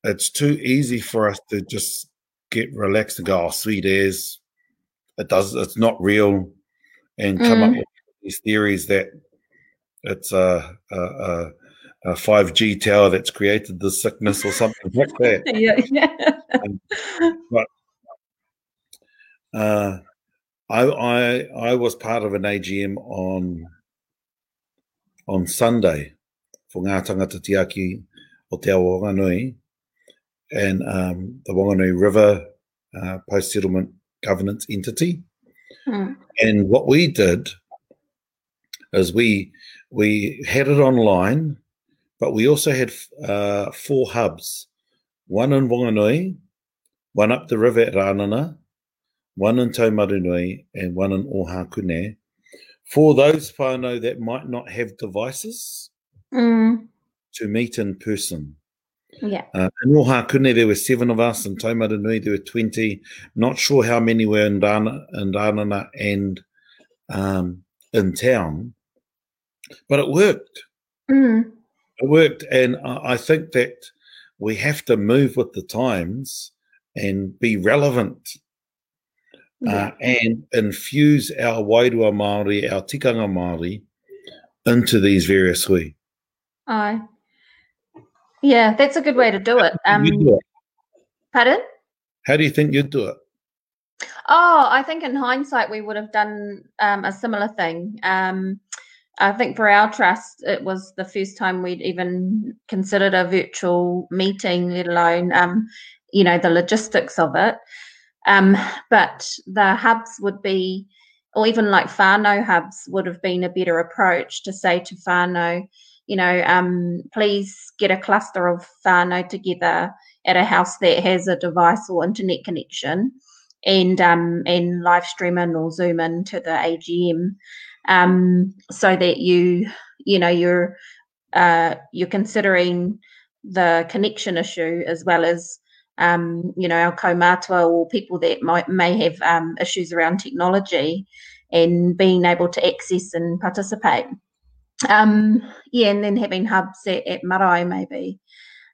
it's 0.02 0.30
too 0.30 0.58
easy 0.62 1.00
for 1.00 1.28
us 1.28 1.38
to 1.50 1.60
just 1.60 2.08
get 2.50 2.74
relaxed 2.74 3.18
and 3.18 3.26
go, 3.26 3.46
oh, 3.46 3.50
sweet 3.50 3.84
airs. 3.84 4.40
It 5.18 5.28
does, 5.28 5.54
it's 5.54 5.76
not 5.76 6.00
real 6.00 6.50
and 7.18 7.38
come 7.38 7.58
mm. 7.58 7.68
up 7.68 7.76
with 7.76 7.84
these 8.22 8.38
theories 8.38 8.86
that 8.86 9.08
it's 10.04 10.32
a, 10.32 10.76
a, 10.90 10.96
a, 10.96 11.50
a, 12.06 12.12
5G 12.14 12.80
tower 12.80 13.10
that's 13.10 13.30
created 13.30 13.78
the 13.78 13.90
sickness 13.90 14.44
or 14.44 14.52
something 14.52 14.90
like 14.94 15.16
that. 15.18 15.42
yeah, 15.54 15.80
yeah. 15.90 16.40
Um, 16.64 16.80
but 17.50 17.66
uh, 19.54 19.98
I, 20.72 20.84
I 20.88 21.48
I 21.70 21.74
was 21.74 21.94
part 21.94 22.22
of 22.22 22.32
an 22.32 22.42
AGM 22.42 22.96
on 22.96 23.66
on 25.28 25.46
Sunday 25.46 26.14
for 26.68 26.82
ngā 26.82 27.04
tangata 27.06 27.38
tiaki 27.40 28.02
o 28.50 28.56
te 28.56 28.70
Wanganui 28.70 29.54
and 30.50 30.82
um, 30.88 31.40
the 31.44 31.52
Wanganui 31.52 31.92
River 32.00 32.46
uh, 33.00 33.18
post-settlement 33.28 33.90
governance 34.24 34.66
entity. 34.70 35.22
Hmm. 35.84 36.12
And 36.40 36.68
what 36.70 36.86
we 36.86 37.06
did 37.08 37.50
is 38.94 39.12
we 39.12 39.52
we 39.90 40.42
had 40.48 40.68
it 40.68 40.80
online, 40.80 41.58
but 42.18 42.32
we 42.32 42.48
also 42.48 42.72
had 42.72 42.92
uh, 43.22 43.72
four 43.72 44.10
hubs: 44.10 44.68
one 45.26 45.52
in 45.52 45.68
Wanganui, 45.68 46.36
one 47.12 47.30
up 47.30 47.48
the 47.48 47.58
river 47.58 47.80
at 47.80 47.92
Ranana, 47.92 48.56
one 49.36 49.58
in 49.58 49.70
Taumarunui, 49.70 50.64
and 50.74 50.94
one 50.94 51.12
in 51.12 51.24
Ohakune. 51.24 52.16
For 52.84 53.14
those 53.14 53.52
whānau 53.52 54.00
that 54.02 54.20
might 54.20 54.48
not 54.48 54.70
have 54.70 54.98
devices 54.98 55.90
mm. 56.32 56.86
to 57.34 57.48
meet 57.48 57.78
in 57.78 57.96
person. 57.96 58.56
Yeah. 59.20 59.44
Uh, 59.54 59.70
in 59.84 59.92
Ohakune, 59.92 60.54
there 60.54 60.66
were 60.66 60.74
seven 60.74 61.10
of 61.10 61.20
us. 61.20 61.46
In 61.46 61.56
Taumarunui, 61.56 62.22
there 62.22 62.32
were 62.32 62.38
20. 62.38 63.00
Not 63.34 63.58
sure 63.58 63.84
how 63.84 64.00
many 64.00 64.26
were 64.26 64.46
in, 64.46 64.60
Dana, 64.60 65.06
in 65.14 65.32
Ranana 65.32 65.88
and 65.98 66.42
um, 67.08 67.62
in 67.92 68.14
town, 68.14 68.74
but 69.88 70.00
it 70.00 70.08
worked. 70.08 70.62
Mm. 71.10 71.52
It 71.98 72.08
worked. 72.08 72.44
And 72.50 72.76
I 72.84 73.16
think 73.16 73.52
that 73.52 73.76
we 74.38 74.56
have 74.56 74.84
to 74.86 74.96
move 74.96 75.36
with 75.36 75.52
the 75.52 75.62
times 75.62 76.52
and 76.96 77.38
be 77.38 77.56
relevant 77.56 78.36
yeah. 79.62 79.86
uh, 79.86 79.90
and 80.00 80.44
infuse 80.52 81.30
our 81.40 81.62
wairua 81.62 82.12
Māori, 82.12 82.70
our 82.70 82.82
tikanga 82.82 83.28
Māori 83.28 83.82
into 84.66 85.00
these 85.00 85.26
various 85.26 85.64
hui. 85.64 85.94
Aye. 86.66 87.00
Yeah, 88.42 88.74
that's 88.74 88.96
a 88.96 89.00
good 89.00 89.16
way 89.16 89.30
to 89.30 89.38
do 89.38 89.58
it. 89.58 89.74
Um, 89.86 90.04
do 90.04 90.34
it? 90.34 90.44
Pardon? 91.32 91.58
How 92.26 92.36
do 92.36 92.44
you 92.44 92.50
think 92.50 92.72
you'd 92.72 92.90
do 92.90 93.06
it? 93.06 93.16
Oh, 94.28 94.66
I 94.70 94.82
think 94.82 95.02
in 95.02 95.14
hindsight 95.14 95.70
we 95.70 95.80
would 95.80 95.96
have 95.96 96.12
done 96.12 96.64
um, 96.80 97.04
a 97.04 97.12
similar 97.12 97.48
thing. 97.48 97.98
Um, 98.02 98.60
I 99.18 99.32
think 99.32 99.56
for 99.56 99.68
our 99.68 99.92
trust, 99.92 100.42
it 100.44 100.64
was 100.64 100.92
the 100.96 101.04
first 101.04 101.36
time 101.36 101.62
we'd 101.62 101.82
even 101.82 102.54
considered 102.68 103.14
a 103.14 103.24
virtual 103.24 104.08
meeting, 104.10 104.70
let 104.70 104.88
alone, 104.88 105.32
um, 105.32 105.66
you 106.12 106.24
know, 106.24 106.38
the 106.38 106.50
logistics 106.50 107.18
of 107.18 107.36
it. 107.36 107.56
Um, 108.26 108.56
but 108.90 109.28
the 109.46 109.74
hubs 109.74 110.18
would 110.20 110.42
be, 110.42 110.86
or 111.34 111.46
even 111.46 111.70
like 111.70 111.86
whānau 111.86 112.44
hubs 112.44 112.84
would 112.88 113.06
have 113.06 113.20
been 113.22 113.44
a 113.44 113.48
better 113.48 113.78
approach 113.78 114.42
to 114.44 114.52
say 114.52 114.80
to 114.80 114.94
whānau, 115.06 115.66
you 116.06 116.16
know, 116.16 116.42
um, 116.46 117.02
please 117.12 117.72
get 117.78 117.90
a 117.90 117.96
cluster 117.96 118.48
of 118.48 118.66
whānau 118.86 119.28
together 119.28 119.92
at 120.26 120.36
a 120.36 120.44
house 120.44 120.78
that 120.78 121.02
has 121.02 121.26
a 121.26 121.36
device 121.36 121.88
or 121.88 122.04
internet 122.04 122.44
connection 122.44 123.12
and 123.64 124.00
um, 124.00 124.42
and 124.46 124.82
live 124.82 125.06
stream 125.06 125.38
in 125.38 125.54
or 125.54 125.70
zoom 125.70 126.00
in 126.00 126.24
to 126.24 126.40
the 126.40 126.50
AGM 126.50 127.34
um, 127.88 128.54
so 128.70 128.96
that 128.96 129.18
you 129.18 129.70
you 130.04 130.18
know 130.18 130.28
you're 130.28 130.76
uh, 131.32 131.76
you're 131.92 132.08
considering 132.08 132.98
the 133.44 133.86
connection 133.88 134.36
issue 134.36 134.82
as 134.86 135.04
well 135.04 135.24
as 135.24 135.58
um, 136.02 136.52
you 136.56 136.68
know 136.68 136.76
our 136.76 136.94
kaumatua 136.94 137.68
or 137.68 137.88
people 137.88 138.18
that 138.18 138.42
might 138.42 138.68
may 138.68 138.98
have 138.98 139.20
um, 139.22 139.54
issues 139.60 139.92
around 139.92 140.18
technology 140.18 141.06
and 141.52 141.96
being 141.96 142.24
able 142.24 142.48
to 142.48 142.66
access 142.66 143.14
and 143.14 143.40
participate. 143.40 144.06
Um, 144.88 145.42
yeah, 145.70 145.90
and 145.90 146.02
then 146.02 146.16
having 146.16 146.44
hubs 146.44 146.78
at, 146.86 147.06
at 147.06 147.22
Marae 147.22 147.64
maybe. 147.64 148.18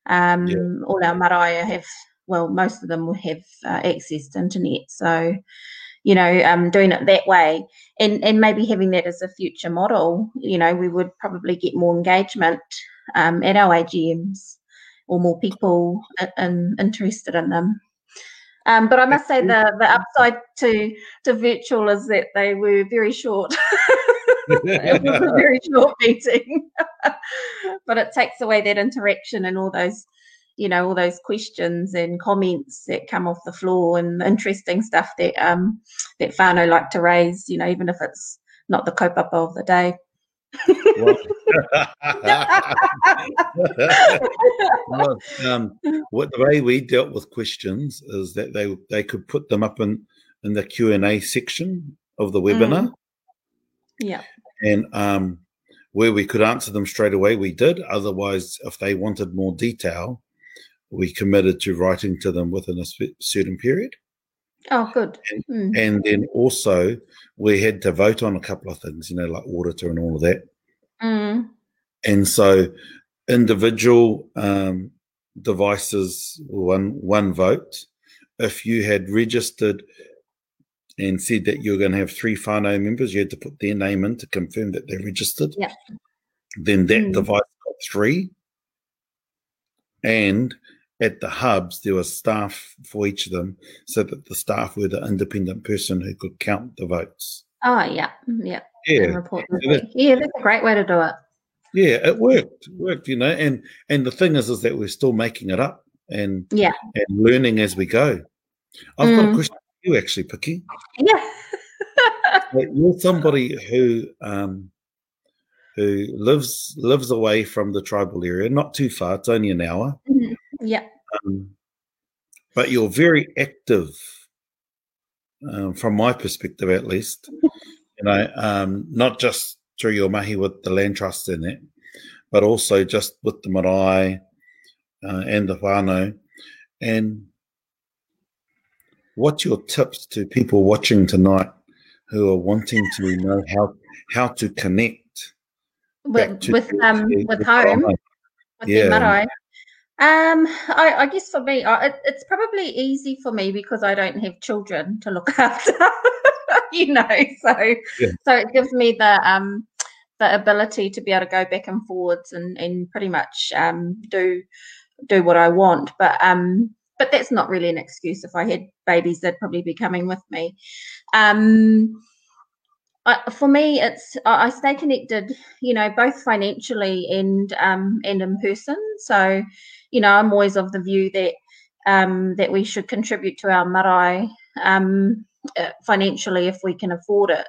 Um, 0.06 0.46
yeah. 0.46 0.56
All 0.86 1.04
our 1.04 1.14
marae 1.14 1.62
have, 1.64 1.84
well, 2.26 2.48
most 2.48 2.82
of 2.82 2.88
them 2.88 3.06
will 3.06 3.14
have 3.14 3.42
uh, 3.64 3.80
access 3.84 4.28
to 4.28 4.38
internet. 4.38 4.82
So, 4.88 5.36
you 6.04 6.14
know, 6.14 6.42
um, 6.44 6.70
doing 6.70 6.92
it 6.92 7.04
that 7.04 7.26
way 7.26 7.66
and, 8.00 8.24
and 8.24 8.40
maybe 8.40 8.64
having 8.64 8.90
that 8.90 9.06
as 9.06 9.20
a 9.20 9.28
future 9.28 9.68
model, 9.68 10.30
you 10.36 10.56
know, 10.56 10.74
we 10.74 10.88
would 10.88 11.10
probably 11.18 11.56
get 11.56 11.74
more 11.74 11.94
engagement 11.94 12.60
um, 13.14 13.42
at 13.42 13.56
our 13.56 13.74
AGMs 13.74 14.57
or 15.08 15.18
more 15.18 15.38
people 15.40 16.02
in, 16.36 16.76
interested 16.78 17.34
in 17.34 17.48
them. 17.48 17.80
Um, 18.66 18.88
but 18.88 19.00
I 19.00 19.06
must 19.06 19.26
say 19.26 19.40
the, 19.40 19.72
the 19.78 19.90
upside 19.90 20.40
to 20.58 20.94
to 21.24 21.32
virtual 21.32 21.88
is 21.88 22.06
that 22.08 22.26
they 22.34 22.54
were 22.54 22.84
very 22.88 23.12
short. 23.12 23.54
it 24.48 25.02
was 25.02 25.16
a 25.16 25.32
very 25.34 25.58
short 25.72 25.94
meeting, 26.02 26.70
but 27.86 27.96
it 27.96 28.12
takes 28.12 28.42
away 28.42 28.60
that 28.60 28.76
interaction 28.76 29.46
and 29.46 29.56
all 29.56 29.70
those, 29.70 30.04
you 30.56 30.68
know, 30.68 30.86
all 30.86 30.94
those 30.94 31.18
questions 31.24 31.94
and 31.94 32.20
comments 32.20 32.84
that 32.88 33.08
come 33.08 33.26
off 33.26 33.38
the 33.46 33.52
floor 33.52 33.98
and 33.98 34.22
interesting 34.22 34.82
stuff 34.82 35.12
that 35.16 35.34
um 35.42 35.80
that 36.20 36.36
whānau 36.36 36.68
like 36.68 36.90
to 36.90 37.00
raise. 37.00 37.48
You 37.48 37.56
know, 37.56 37.68
even 37.68 37.88
if 37.88 37.96
it's 38.02 38.38
not 38.68 38.84
the 38.84 38.92
kaupapa 38.92 39.32
of 39.32 39.54
the 39.54 39.64
day. 39.64 39.96
well, 40.98 41.16
um, 45.46 45.78
what 46.10 46.30
the 46.32 46.44
way 46.44 46.60
we 46.60 46.80
dealt 46.80 47.12
with 47.12 47.30
questions 47.30 48.02
is 48.08 48.34
that 48.34 48.52
they 48.52 48.76
they 48.90 49.02
could 49.02 49.26
put 49.28 49.48
them 49.48 49.62
up 49.62 49.80
in 49.80 50.06
in 50.44 50.52
the 50.52 50.64
Q 50.64 50.92
and 50.92 51.04
A 51.04 51.20
section 51.20 51.96
of 52.18 52.32
the 52.32 52.40
webinar. 52.40 52.88
Mm. 52.88 52.92
Yeah 54.00 54.22
and 54.62 54.86
um, 54.92 55.38
where 55.92 56.12
we 56.12 56.26
could 56.26 56.42
answer 56.42 56.70
them 56.70 56.86
straight 56.86 57.14
away, 57.14 57.36
we 57.36 57.52
did. 57.52 57.80
Otherwise, 57.82 58.58
if 58.64 58.78
they 58.78 58.94
wanted 58.94 59.34
more 59.34 59.54
detail, 59.54 60.22
we 60.90 61.12
committed 61.12 61.60
to 61.60 61.76
writing 61.76 62.18
to 62.20 62.32
them 62.32 62.50
within 62.50 62.78
a 62.78 63.06
certain 63.20 63.56
period. 63.58 63.94
Oh, 64.70 64.90
good. 64.92 65.18
And, 65.30 65.44
mm. 65.46 65.78
and, 65.78 66.02
then 66.04 66.26
also, 66.34 66.98
we 67.36 67.60
had 67.60 67.80
to 67.82 67.92
vote 67.92 68.22
on 68.22 68.36
a 68.36 68.40
couple 68.40 68.70
of 68.70 68.78
things, 68.78 69.08
you 69.10 69.16
know, 69.16 69.26
like 69.26 69.46
auditor 69.46 69.88
and 69.88 69.98
all 69.98 70.16
of 70.16 70.22
that. 70.22 70.42
Mm. 71.02 71.48
And 72.04 72.28
so, 72.28 72.72
individual 73.28 74.28
um, 74.36 74.90
devices, 75.40 76.40
one 76.46 76.90
one 77.00 77.32
vote. 77.32 77.84
If 78.38 78.64
you 78.64 78.84
had 78.84 79.10
registered 79.10 79.82
and 80.98 81.20
said 81.20 81.44
that 81.44 81.62
you're 81.62 81.78
going 81.78 81.92
to 81.92 81.98
have 81.98 82.10
three 82.10 82.36
whānau 82.36 82.80
members, 82.80 83.14
you 83.14 83.20
had 83.20 83.30
to 83.30 83.36
put 83.36 83.58
their 83.60 83.74
name 83.74 84.04
in 84.04 84.16
to 84.18 84.26
confirm 84.28 84.72
that 84.72 84.88
they're 84.88 85.04
registered. 85.04 85.54
Yeah. 85.56 85.72
Then 86.56 86.86
that 86.86 87.02
mm. 87.02 87.12
device 87.12 87.40
got 87.40 87.74
three. 87.90 88.30
And 90.02 90.54
at 91.00 91.20
the 91.20 91.28
hubs, 91.28 91.80
there 91.80 91.94
was 91.94 92.16
staff 92.16 92.74
for 92.84 93.06
each 93.06 93.26
of 93.26 93.32
them 93.32 93.56
so 93.86 94.02
that 94.02 94.26
the 94.26 94.34
staff 94.34 94.76
were 94.76 94.88
the 94.88 95.04
independent 95.04 95.64
person 95.64 96.00
who 96.00 96.14
could 96.14 96.38
count 96.40 96.76
the 96.76 96.86
votes. 96.86 97.44
Oh, 97.64 97.84
yeah. 97.84 98.10
Yeah. 98.26 98.60
Yeah. 98.86 99.00
Report 99.00 99.44
yeah, 99.94 100.14
that's 100.14 100.30
a 100.38 100.42
great 100.42 100.64
way 100.64 100.74
to 100.74 100.84
do 100.84 101.00
it. 101.00 101.14
Yeah, 101.74 102.08
it 102.08 102.16
worked. 102.16 102.66
It 102.66 102.74
worked, 102.74 103.08
you 103.08 103.16
know. 103.16 103.30
And 103.30 103.62
and 103.90 104.06
the 104.06 104.10
thing 104.10 104.36
is 104.36 104.48
is 104.48 104.62
that 104.62 104.78
we're 104.78 104.88
still 104.88 105.12
making 105.12 105.50
it 105.50 105.60
up 105.60 105.84
and 106.08 106.46
yeah 106.50 106.72
and 106.94 107.22
learning 107.22 107.60
as 107.60 107.76
we 107.76 107.84
go. 107.84 108.24
I've 108.96 109.08
mm. 109.08 109.16
got 109.16 109.24
a 109.26 109.28
mm. 109.28 109.34
question 109.34 109.56
for 109.56 109.90
you 109.90 109.98
actually, 109.98 110.24
Piki. 110.24 110.62
Yeah. 110.98 111.30
You're 112.72 112.98
somebody 112.98 113.62
who 113.66 114.08
um 114.22 114.70
who 115.76 116.06
lives 116.16 116.74
lives 116.78 117.10
away 117.10 117.44
from 117.44 117.72
the 117.72 117.82
tribal 117.82 118.24
area, 118.24 118.48
not 118.48 118.74
too 118.74 118.88
far. 118.88 119.16
It's 119.16 119.28
only 119.28 119.50
an 119.50 119.60
hour. 119.60 119.98
Mm-hmm. 120.08 120.66
Yeah. 120.66 120.84
Um, 121.26 121.50
but 122.54 122.70
you're 122.72 122.88
very 122.88 123.28
active, 123.38 123.90
um, 125.52 125.74
from 125.74 125.94
my 125.94 126.12
perspective, 126.12 126.70
at 126.70 126.86
least. 126.86 127.30
you 127.42 128.04
know, 128.04 128.30
um, 128.36 128.86
not 128.90 129.18
just 129.18 129.58
through 129.80 129.92
your 129.92 130.08
mahi 130.08 130.36
with 130.36 130.62
the 130.62 130.70
land 130.70 130.96
trust 130.96 131.28
in 131.28 131.44
it, 131.44 131.60
but 132.30 132.42
also 132.42 132.84
just 132.84 133.14
with 133.22 133.40
the 133.42 133.50
marae 133.50 134.20
uh, 135.04 135.24
and 135.26 135.48
the 135.48 135.56
whānau. 135.56 136.16
And 136.80 137.26
what's 139.14 139.44
your 139.44 139.62
tips 139.62 140.06
to 140.06 140.26
people 140.26 140.64
watching 140.64 141.06
tonight 141.06 141.50
who 142.08 142.30
are 142.30 142.36
wanting 142.36 142.84
to 142.96 143.16
know 143.16 143.42
how 143.54 143.74
how 144.12 144.28
to 144.28 144.48
connect 144.50 145.34
with 146.04 146.40
to 146.40 146.52
with 146.52 146.72
um 146.82 147.06
with 147.26 147.44
home 147.44 147.82
with 147.82 148.68
yeah. 148.68 149.26
Um, 150.00 150.46
I, 150.68 150.94
I, 150.98 151.06
guess 151.06 151.28
for 151.28 151.40
me, 151.40 151.64
I, 151.64 151.86
it, 151.86 152.00
it's 152.04 152.24
probably 152.24 152.68
easy 152.68 153.18
for 153.20 153.32
me 153.32 153.50
because 153.50 153.82
I 153.82 153.94
don't 153.94 154.18
have 154.20 154.40
children 154.40 155.00
to 155.00 155.10
look 155.10 155.28
after. 155.38 155.72
you 156.72 156.92
know, 156.92 157.08
so 157.40 157.74
yeah. 157.98 158.10
so 158.24 158.36
it 158.36 158.52
gives 158.52 158.72
me 158.72 158.92
the 158.92 159.20
um 159.28 159.66
the 160.20 160.34
ability 160.34 160.90
to 160.90 161.00
be 161.00 161.12
able 161.12 161.26
to 161.26 161.30
go 161.30 161.44
back 161.44 161.66
and 161.66 161.84
forwards 161.86 162.32
and 162.32 162.56
and 162.58 162.90
pretty 162.90 163.08
much 163.08 163.52
um 163.56 164.00
do 164.08 164.42
do 165.08 165.22
what 165.22 165.36
I 165.36 165.48
want. 165.48 165.90
But 165.98 166.22
um 166.22 166.74
but 166.98 167.12
that's 167.12 167.30
not 167.30 167.48
really 167.48 167.68
an 167.68 167.78
excuse. 167.78 168.24
If 168.24 168.34
I 168.34 168.44
had 168.44 168.66
babies, 168.86 169.20
they'd 169.20 169.38
probably 169.38 169.62
be 169.62 169.74
coming 169.74 170.06
with 170.06 170.22
me. 170.30 170.56
Um, 171.14 172.02
I, 173.06 173.30
for 173.30 173.48
me, 173.48 173.80
it's 173.80 174.16
I 174.26 174.50
stay 174.50 174.74
connected, 174.74 175.34
you 175.62 175.72
know, 175.72 175.88
both 175.96 176.22
financially 176.22 177.06
and 177.10 177.52
um, 177.54 178.00
and 178.04 178.20
in 178.20 178.38
person. 178.38 178.76
So, 178.98 179.42
you 179.90 180.00
know, 180.00 180.12
I'm 180.12 180.32
always 180.32 180.56
of 180.56 180.72
the 180.72 180.80
view 180.80 181.10
that 181.12 181.34
um, 181.86 182.36
that 182.36 182.52
we 182.52 182.64
should 182.64 182.88
contribute 182.88 183.38
to 183.38 183.50
our 183.50 183.64
marae 183.64 184.28
um, 184.62 185.24
uh, 185.56 185.70
financially 185.86 186.46
if 186.46 186.58
we 186.62 186.74
can 186.74 186.92
afford 186.92 187.30
it. 187.30 187.46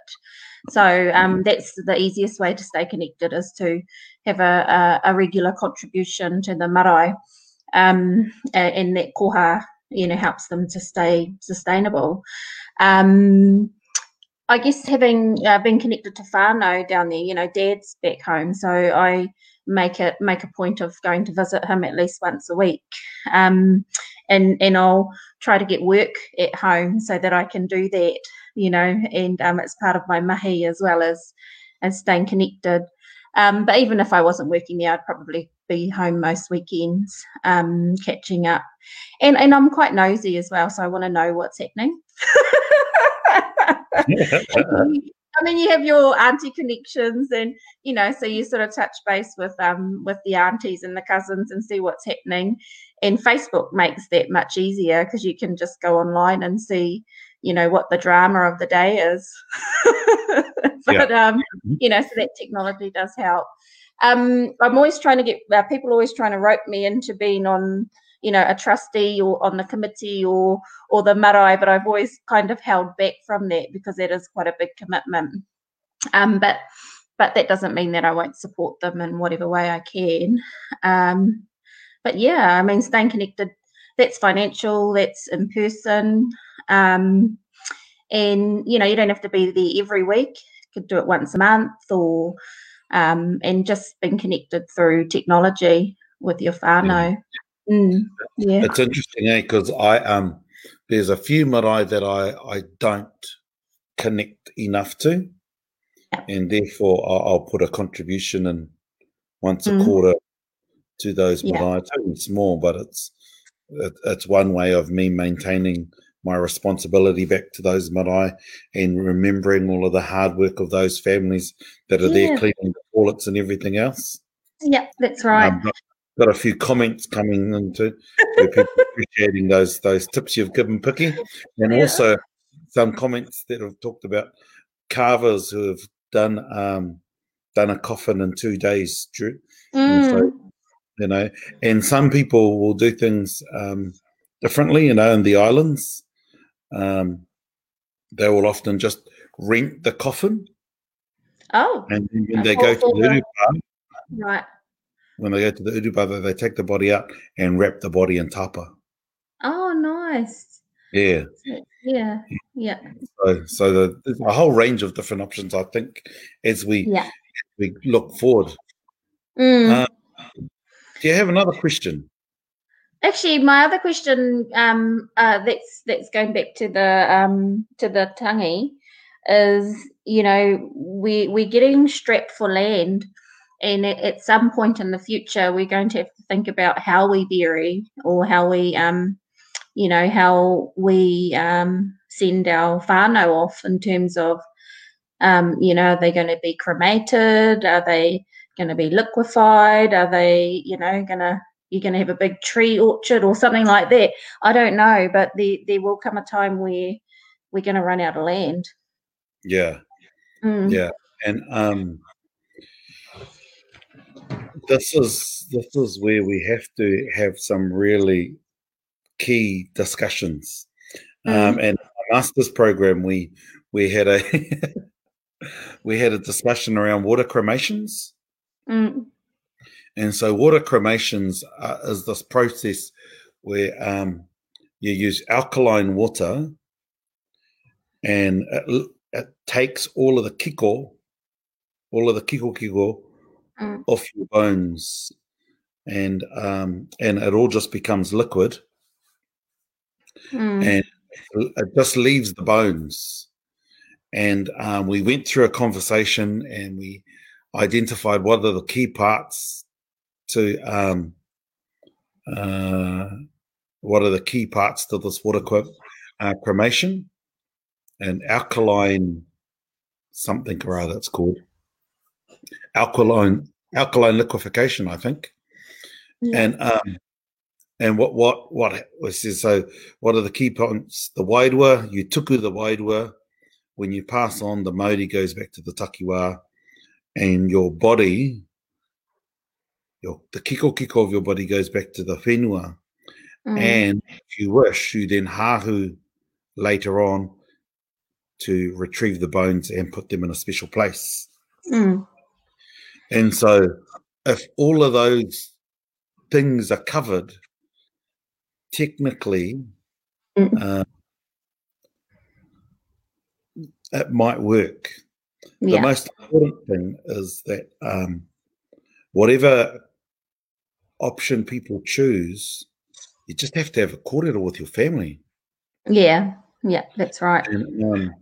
So 0.69 1.11
um, 1.13 1.43
that's 1.43 1.73
the 1.85 1.97
easiest 1.97 2.39
way 2.39 2.53
to 2.53 2.63
stay 2.63 2.85
connected 2.85 3.33
is 3.33 3.53
to 3.57 3.81
have 4.25 4.39
a, 4.39 4.99
a, 5.03 5.11
a 5.11 5.15
regular 5.15 5.53
contribution 5.53 6.41
to 6.43 6.55
the 6.55 6.67
marae 6.67 7.13
um, 7.73 8.31
and 8.53 8.95
that 8.97 9.11
koha, 9.17 9.63
you 9.89 10.07
know, 10.07 10.15
helps 10.15 10.47
them 10.47 10.67
to 10.69 10.79
stay 10.79 11.33
sustainable. 11.41 12.23
Um, 12.79 13.71
I 14.47 14.57
guess 14.57 14.87
having 14.87 15.37
uh, 15.45 15.59
been 15.59 15.79
connected 15.79 16.15
to 16.15 16.23
whānau 16.33 16.87
down 16.87 17.09
there, 17.09 17.19
you 17.19 17.35
know, 17.35 17.49
Dad's 17.53 17.95
back 18.01 18.21
home, 18.21 18.53
so 18.53 18.69
I 18.69 19.27
make 19.69 19.99
it 19.99 20.15
make 20.19 20.43
a 20.43 20.51
point 20.55 20.81
of 20.81 20.95
going 21.03 21.23
to 21.25 21.33
visit 21.33 21.63
him 21.63 21.83
at 21.83 21.95
least 21.95 22.19
once 22.21 22.49
a 22.49 22.55
week, 22.55 22.81
um, 23.31 23.85
and 24.29 24.57
and 24.61 24.77
I'll 24.77 25.11
try 25.39 25.57
to 25.57 25.65
get 25.65 25.83
work 25.83 26.15
at 26.37 26.53
home 26.55 26.99
so 26.99 27.17
that 27.17 27.31
I 27.31 27.45
can 27.45 27.67
do 27.67 27.89
that, 27.89 28.19
you 28.55 28.69
know, 28.69 28.99
and 29.13 29.39
um, 29.41 29.59
it's 29.59 29.75
part 29.81 29.95
of 29.95 30.01
my 30.07 30.19
mahi 30.19 30.65
as 30.65 30.79
well 30.81 31.01
as 31.01 31.33
as 31.81 31.99
staying 31.99 32.25
connected. 32.25 32.83
Um, 33.35 33.65
but 33.65 33.77
even 33.77 33.99
if 33.99 34.11
I 34.11 34.21
wasn't 34.21 34.49
working 34.49 34.79
there, 34.79 34.93
I'd 34.93 35.05
probably 35.05 35.49
be 35.69 35.87
home 35.87 36.19
most 36.19 36.49
weekends, 36.49 37.23
um, 37.43 37.95
catching 38.03 38.47
up. 38.47 38.63
And 39.21 39.37
and 39.37 39.53
I'm 39.53 39.69
quite 39.69 39.93
nosy 39.93 40.37
as 40.37 40.49
well, 40.51 40.69
so 40.69 40.83
I 40.83 40.87
want 40.87 41.03
to 41.03 41.09
know 41.09 41.33
what's 41.33 41.59
happening. 41.59 42.01
I 45.39 45.43
mean, 45.43 45.57
you 45.57 45.69
have 45.69 45.85
your 45.85 46.19
auntie 46.19 46.51
connections, 46.51 47.31
and 47.31 47.55
you 47.83 47.93
know, 47.93 48.11
so 48.11 48.25
you 48.25 48.43
sort 48.43 48.61
of 48.61 48.75
touch 48.75 48.95
base 49.05 49.33
with 49.37 49.55
um 49.59 50.03
with 50.05 50.17
the 50.25 50.35
aunties 50.35 50.83
and 50.83 50.95
the 50.95 51.01
cousins 51.01 51.51
and 51.51 51.63
see 51.63 51.79
what's 51.79 52.05
happening. 52.05 52.57
And 53.01 53.17
Facebook 53.17 53.71
makes 53.71 54.07
that 54.09 54.29
much 54.29 54.57
easier 54.57 55.05
because 55.05 55.23
you 55.23 55.37
can 55.37 55.55
just 55.55 55.81
go 55.81 55.97
online 55.97 56.43
and 56.43 56.59
see, 56.59 57.03
you 57.41 57.53
know, 57.53 57.69
what 57.69 57.89
the 57.89 57.97
drama 57.97 58.41
of 58.41 58.59
the 58.59 58.67
day 58.67 58.97
is. 58.97 59.31
but 60.85 61.09
yeah. 61.09 61.27
um, 61.27 61.35
mm-hmm. 61.35 61.75
you 61.79 61.89
know, 61.89 62.01
so 62.01 62.09
that 62.17 62.31
technology 62.37 62.91
does 62.91 63.13
help. 63.17 63.47
Um, 64.01 64.53
I'm 64.61 64.77
always 64.77 64.99
trying 64.99 65.17
to 65.17 65.23
get 65.23 65.39
uh, 65.53 65.63
people 65.63 65.91
always 65.91 66.13
trying 66.13 66.31
to 66.31 66.39
rope 66.39 66.61
me 66.67 66.85
into 66.85 67.13
being 67.13 67.45
on, 67.45 67.89
you 68.21 68.31
know, 68.31 68.45
a 68.47 68.55
trustee 68.55 69.21
or 69.21 69.43
on 69.43 69.57
the 69.57 69.63
committee 69.63 70.23
or 70.25 70.59
or 70.89 71.03
the 71.03 71.15
marae, 71.15 71.57
but 71.57 71.69
I've 71.69 71.87
always 71.87 72.19
kind 72.27 72.51
of 72.51 72.59
held 72.59 72.95
back 72.97 73.13
from 73.25 73.49
that 73.49 73.67
because 73.71 73.95
that 73.95 74.11
is 74.11 74.27
quite 74.27 74.47
a 74.47 74.55
big 74.59 74.69
commitment. 74.77 75.43
Um, 76.13 76.39
but 76.39 76.57
but 77.17 77.35
that 77.35 77.47
doesn't 77.47 77.73
mean 77.73 77.91
that 77.91 78.05
I 78.05 78.11
won't 78.11 78.37
support 78.37 78.79
them 78.79 79.01
in 79.01 79.19
whatever 79.19 79.47
way 79.47 79.69
I 79.69 79.81
can. 79.81 80.39
Um, 80.83 81.43
but 82.03 82.17
yeah, 82.17 82.57
I 82.57 82.61
mean, 82.61 82.81
staying 82.81 83.09
connected. 83.09 83.51
That's 83.97 84.17
financial. 84.17 84.93
That's 84.93 85.27
in 85.27 85.49
person. 85.49 86.29
Um, 86.69 87.37
and 88.11 88.63
you 88.65 88.79
know, 88.79 88.85
you 88.85 88.95
don't 88.95 89.09
have 89.09 89.21
to 89.21 89.29
be 89.29 89.51
there 89.51 89.83
every 89.83 90.03
week. 90.03 90.29
You 90.75 90.81
could 90.81 90.87
do 90.87 90.97
it 90.97 91.07
once 91.07 91.35
a 91.35 91.37
month 91.37 91.71
or 91.89 92.35
um, 92.91 93.39
and 93.43 93.65
just 93.65 93.99
being 94.01 94.17
connected 94.17 94.63
through 94.75 95.07
technology 95.07 95.95
with 96.21 96.41
your 96.41 96.53
whānau. 96.53 97.17
Mm, 97.69 98.01
yeah. 98.37 98.65
It's 98.65 98.79
interesting, 98.79 99.27
eh? 99.27 99.41
Because 99.41 99.71
I 99.71 99.99
um, 99.99 100.39
there's 100.89 101.09
a 101.09 101.17
few 101.17 101.45
marae 101.45 101.85
that 101.85 102.03
I 102.03 102.33
I 102.49 102.63
don't 102.79 103.07
connect 103.97 104.51
enough 104.57 104.97
to, 104.99 105.29
and 106.27 106.49
therefore 106.49 107.05
I'll, 107.07 107.33
I'll, 107.33 107.39
put 107.41 107.61
a 107.61 107.67
contribution 107.67 108.47
in 108.47 108.69
once 109.41 109.67
mm. 109.67 109.79
a 109.79 109.85
quarter 109.85 110.13
to 111.01 111.13
those 111.13 111.43
marae. 111.43 111.81
Yeah. 111.81 112.11
It's 112.11 112.25
small, 112.25 112.57
but 112.57 112.75
it's 112.75 113.11
it, 113.69 113.93
it's 114.05 114.27
one 114.27 114.53
way 114.53 114.73
of 114.73 114.89
me 114.89 115.09
maintaining 115.09 115.91
my 116.25 116.35
responsibility 116.35 117.25
back 117.25 117.51
to 117.53 117.61
those 117.61 117.91
marae 117.91 118.33
and 118.75 119.03
remembering 119.05 119.69
all 119.69 119.85
of 119.85 119.93
the 119.93 120.01
hard 120.01 120.35
work 120.35 120.59
of 120.59 120.69
those 120.69 120.99
families 120.99 121.53
that 121.89 122.01
are 122.01 122.07
yeah. 122.07 122.13
there 122.13 122.37
cleaning 122.37 122.73
the 122.73 122.81
toilets 122.93 123.27
and 123.27 123.37
everything 123.37 123.77
else. 123.77 124.19
Yeah, 124.61 124.87
that's 124.99 125.23
right. 125.23 125.53
Um, 125.53 125.71
got, 126.19 126.29
a 126.29 126.33
few 126.33 126.55
comments 126.55 127.05
coming 127.05 127.53
into 127.53 127.93
people 128.37 128.65
appreciating 128.91 129.47
those 129.47 129.79
those 129.79 130.07
tips 130.07 130.37
you've 130.37 130.53
given, 130.53 130.79
Piki, 130.79 131.17
and 131.57 131.73
yeah. 131.73 131.81
also 131.81 132.17
some 132.69 132.93
comments 132.93 133.45
that 133.49 133.61
have 133.61 133.79
talked 133.81 134.05
about 134.05 134.27
carvers 134.89 135.49
who 135.49 135.67
have 135.69 135.79
done 136.11 136.45
um, 136.51 136.99
done 137.55 137.69
a 137.69 137.79
coffin 137.79 138.21
in 138.21 138.33
two 138.33 138.57
days, 138.57 139.07
Drew. 139.13 139.39
Mm. 139.73 140.09
So, 140.09 140.51
you 140.99 141.07
know, 141.07 141.29
and 141.63 141.83
some 141.83 142.09
people 142.09 142.59
will 142.59 142.73
do 142.73 142.91
things 142.91 143.41
um, 143.55 143.93
differently, 144.41 144.87
you 144.87 144.93
know, 144.93 145.13
in 145.13 145.23
the 145.23 145.37
islands. 145.37 146.03
Um, 146.75 147.25
they 148.11 148.29
will 148.29 148.45
often 148.45 148.79
just 148.79 149.09
rent 149.37 149.83
the 149.83 149.91
coffin. 149.91 150.47
Oh. 151.53 151.85
And 151.89 152.09
when 152.11 152.43
they 152.43 152.55
go 152.55 152.73
to 152.73 152.79
the 152.79 153.21
right. 154.17 154.43
When 155.19 155.31
they 155.31 155.41
go 155.41 155.51
to 155.51 155.63
the 155.63 155.71
urupa, 155.71 156.23
they 156.23 156.33
take 156.33 156.55
the 156.55 156.63
body 156.63 156.91
out 156.91 157.11
and 157.37 157.59
wrap 157.59 157.81
the 157.81 157.89
body 157.89 158.17
in 158.17 158.29
tapa. 158.29 158.69
Oh, 159.43 159.73
nice. 159.73 160.61
Yeah. 160.91 161.23
Yeah. 161.83 162.21
Yeah. 162.55 162.79
So, 163.23 163.45
so 163.45 163.71
the, 163.71 164.01
there's 164.05 164.19
a 164.19 164.33
whole 164.33 164.51
range 164.51 164.83
of 164.83 164.93
different 164.93 165.21
options. 165.21 165.53
I 165.53 165.63
think 165.63 166.03
as 166.43 166.65
we 166.65 166.87
yeah. 166.87 167.09
we 167.57 167.75
look 167.85 168.17
forward. 168.17 168.53
Mm. 169.37 169.83
Uh, 169.83 169.87
do 171.01 171.07
you 171.07 171.13
have 171.13 171.29
another 171.29 171.53
question? 171.53 172.09
Actually, 173.01 173.39
my 173.39 173.63
other 173.63 173.79
question 173.79 174.49
um, 174.55 175.09
uh, 175.15 175.39
that's 175.45 175.83
that's 175.85 176.09
going 176.09 176.33
back 176.33 176.55
to 176.55 176.67
the 176.67 177.07
um, 177.09 177.65
to 177.77 177.87
the 177.87 178.11
tangi 178.17 178.71
is 179.27 179.73
you 180.03 180.21
know 180.21 180.69
we 180.75 181.29
we're 181.29 181.47
getting 181.47 181.87
strapped 181.87 182.31
for 182.31 182.51
land, 182.51 183.05
and 183.61 183.85
at, 183.85 183.97
at, 183.99 184.21
some 184.21 184.51
point 184.51 184.79
in 184.79 184.91
the 184.91 184.99
future 184.99 185.51
we're 185.51 185.65
going 185.65 185.89
to 185.89 185.99
have 185.99 186.15
to 186.15 186.23
think 186.23 186.47
about 186.47 186.79
how 186.79 187.09
we 187.09 187.25
bury 187.25 187.85
or 188.03 188.25
how 188.25 188.49
we 188.49 188.75
um, 188.75 189.17
you 189.75 189.89
know 189.89 190.09
how 190.09 190.71
we 190.77 191.33
um, 191.35 191.95
send 192.09 192.47
our 192.47 192.79
whānau 192.81 193.27
off 193.27 193.61
in 193.65 193.79
terms 193.79 194.17
of 194.17 194.39
um, 195.21 195.55
you 195.61 195.73
know 195.73 195.93
are 195.93 195.99
they 195.99 196.11
going 196.11 196.27
to 196.27 196.39
be 196.41 196.55
cremated? 196.55 197.65
Are 197.65 197.83
they 197.85 198.25
going 198.57 198.69
to 198.69 198.75
be 198.75 198.89
liquefied? 198.89 199.93
Are 199.93 200.09
they 200.09 200.61
you 200.65 200.77
know 200.77 201.03
going 201.03 201.19
to 201.19 201.41
you're 201.69 201.81
going 201.81 201.93
to 201.93 201.99
have 201.99 202.09
a 202.09 202.15
big 202.15 202.41
tree 202.41 202.79
orchard 202.79 203.23
or 203.23 203.35
something 203.35 203.65
like 203.65 203.89
that. 203.91 204.11
I 204.41 204.53
don't 204.53 204.75
know, 204.75 205.07
but 205.11 205.31
there 205.35 205.57
there 205.67 205.81
will 205.81 205.97
come 205.97 206.17
a 206.17 206.23
time 206.23 206.57
where 206.57 206.93
we're 207.51 207.63
going 207.63 207.75
to 207.75 207.83
run 207.83 208.01
out 208.01 208.17
of 208.17 208.23
land. 208.23 208.65
Yeah, 209.43 209.79
Mm. 210.43 210.71
yeah, 210.71 210.89
and 211.25 211.41
um, 211.51 211.99
this 214.69 214.93
is 214.93 215.47
this 215.51 215.75
is 215.75 215.99
where 215.99 216.23
we 216.23 216.45
have 216.47 216.65
to 216.77 217.09
have 217.15 217.37
some 217.37 217.73
really 217.73 218.35
key 219.17 219.69
discussions. 219.73 220.67
Um, 221.25 221.55
Mm. 221.55 221.63
and 221.63 221.79
our 221.79 222.15
master's 222.15 222.49
program, 222.49 223.03
we 223.03 223.31
we 223.71 223.89
had 223.89 224.07
a 224.07 224.21
we 225.83 225.99
had 225.99 226.13
a 226.13 226.19
discussion 226.19 226.77
around 226.77 227.03
water 227.03 227.23
cremations. 227.25 228.13
Mm. 228.69 229.07
And 229.97 230.15
so, 230.15 230.33
water 230.33 230.59
cremations 230.61 231.43
uh, 231.57 231.77
is 231.83 232.05
this 232.05 232.21
process 232.21 232.91
where 233.41 233.71
um, 233.81 234.23
you 234.79 234.93
use 234.93 235.23
alkaline 235.29 235.95
water 235.95 236.49
and 238.03 238.43
it, 238.51 238.87
it 239.11 239.27
takes 239.45 239.87
all 239.95 240.17
of 240.17 240.23
the 240.23 240.31
kiko, 240.31 240.91
all 241.91 242.07
of 242.07 242.15
the 242.15 242.21
kiko 242.21 242.55
kiko 242.55 243.01
Mm. 243.59 243.83
off 243.87 244.07
your 244.15 244.25
bones, 244.27 245.11
and 245.87 246.23
um, 246.35 246.87
and 246.99 247.19
it 247.19 247.33
all 247.33 247.47
just 247.49 247.71
becomes 247.71 248.13
liquid, 248.13 248.57
Mm. 250.31 250.65
and 250.65 250.83
it 251.57 251.75
just 251.75 251.97
leaves 251.97 252.33
the 252.33 252.43
bones. 252.43 253.27
And 254.13 254.49
um, 254.59 254.87
we 254.87 255.01
went 255.01 255.27
through 255.27 255.45
a 255.45 255.49
conversation, 255.49 256.45
and 256.47 256.77
we 256.77 257.03
identified 257.55 258.23
what 258.23 258.45
are 258.45 258.51
the 258.53 258.63
key 258.63 258.87
parts 258.87 259.65
to 260.29 260.57
um, 260.61 261.13
uh, 262.35 263.09
what 263.81 264.03
are 264.03 264.09
the 264.09 264.21
key 264.21 264.45
parts 264.45 264.85
to 264.87 264.97
this 264.97 265.23
water 265.23 265.41
cre- 265.41 265.69
uh, 266.19 266.33
cremation 266.43 267.09
and 267.99 268.21
alkaline 268.29 269.23
something 270.11 270.61
or 270.65 270.79
other 270.79 270.97
it's 270.97 271.07
called 271.09 271.37
alkaline 272.75 273.47
alkaline 273.75 274.17
liquefaction 274.17 274.87
i 274.87 274.97
think 274.97 275.33
Yeah. 276.21 276.41
and 276.43 276.61
um 276.61 276.97
and 277.79 277.97
what 277.97 278.13
what 278.13 278.51
what 278.53 278.89
was 278.99 279.21
this 279.21 279.41
so 279.41 279.63
what 280.01 280.15
are 280.15 280.21
the 280.21 280.29
key 280.39 280.49
points 280.49 281.11
the 281.15 281.23
wairua 281.23 281.87
you 281.91 282.03
tuku 282.05 282.37
the 282.41 282.51
wairua 282.51 283.13
when 283.75 283.91
you 283.93 284.03
pass 284.03 284.41
on 284.41 284.63
the 284.63 284.71
mauri 284.73 285.07
goes 285.07 285.33
back 285.33 285.51
to 285.53 285.61
the 285.61 285.71
takiwa 285.73 286.39
and 287.15 287.49
your 287.49 287.71
body 287.71 288.43
your 290.01 290.21
the 290.33 290.39
kiko 290.41 290.73
kiko 290.75 291.03
of 291.05 291.11
your 291.11 291.21
body 291.21 291.45
goes 291.45 291.69
back 291.69 291.93
to 291.93 292.03
the 292.03 292.15
whenua 292.17 292.75
Mm. 293.45 293.57
and 293.57 294.03
if 294.09 294.37
you 294.39 294.51
wish 294.51 294.93
you 294.93 295.07
then 295.07 295.25
hahu 295.25 295.95
later 296.57 296.99
on 296.99 297.29
to 298.39 298.75
retrieve 298.75 299.21
the 299.21 299.27
bones 299.29 299.71
and 299.71 299.93
put 299.93 300.09
them 300.09 300.23
in 300.25 300.31
a 300.31 300.35
special 300.35 300.67
place 300.67 301.29
Mm. 301.71 302.05
And 303.11 303.33
so 303.33 303.75
if 304.25 304.41
all 304.57 304.83
of 304.83 304.93
those 304.93 305.53
things 306.31 306.71
are 306.71 306.83
covered 306.83 307.33
technically 308.71 309.63
Mm. 310.37 310.61
uh, 310.61 310.85
it 313.91 314.11
might 314.11 314.39
work 314.39 314.89
the 315.61 315.79
most 315.79 316.09
important 316.19 316.67
thing 316.67 316.97
is 317.05 317.43
that 317.45 317.69
um, 317.81 318.23
whatever 319.11 319.79
option 320.99 321.43
people 321.43 321.81
choose, 321.85 322.65
you 323.27 323.35
just 323.35 323.55
have 323.55 323.71
to 323.73 323.81
have 323.81 323.93
a 323.93 323.97
kōrero 323.97 324.41
with 324.41 324.59
your 324.59 324.67
family. 324.67 325.19
Yeah. 325.87 326.33
Yeah. 326.63 326.85
That's 326.97 327.21
right. 327.21 327.45
And, 327.47 327.83
um, 327.83 328.15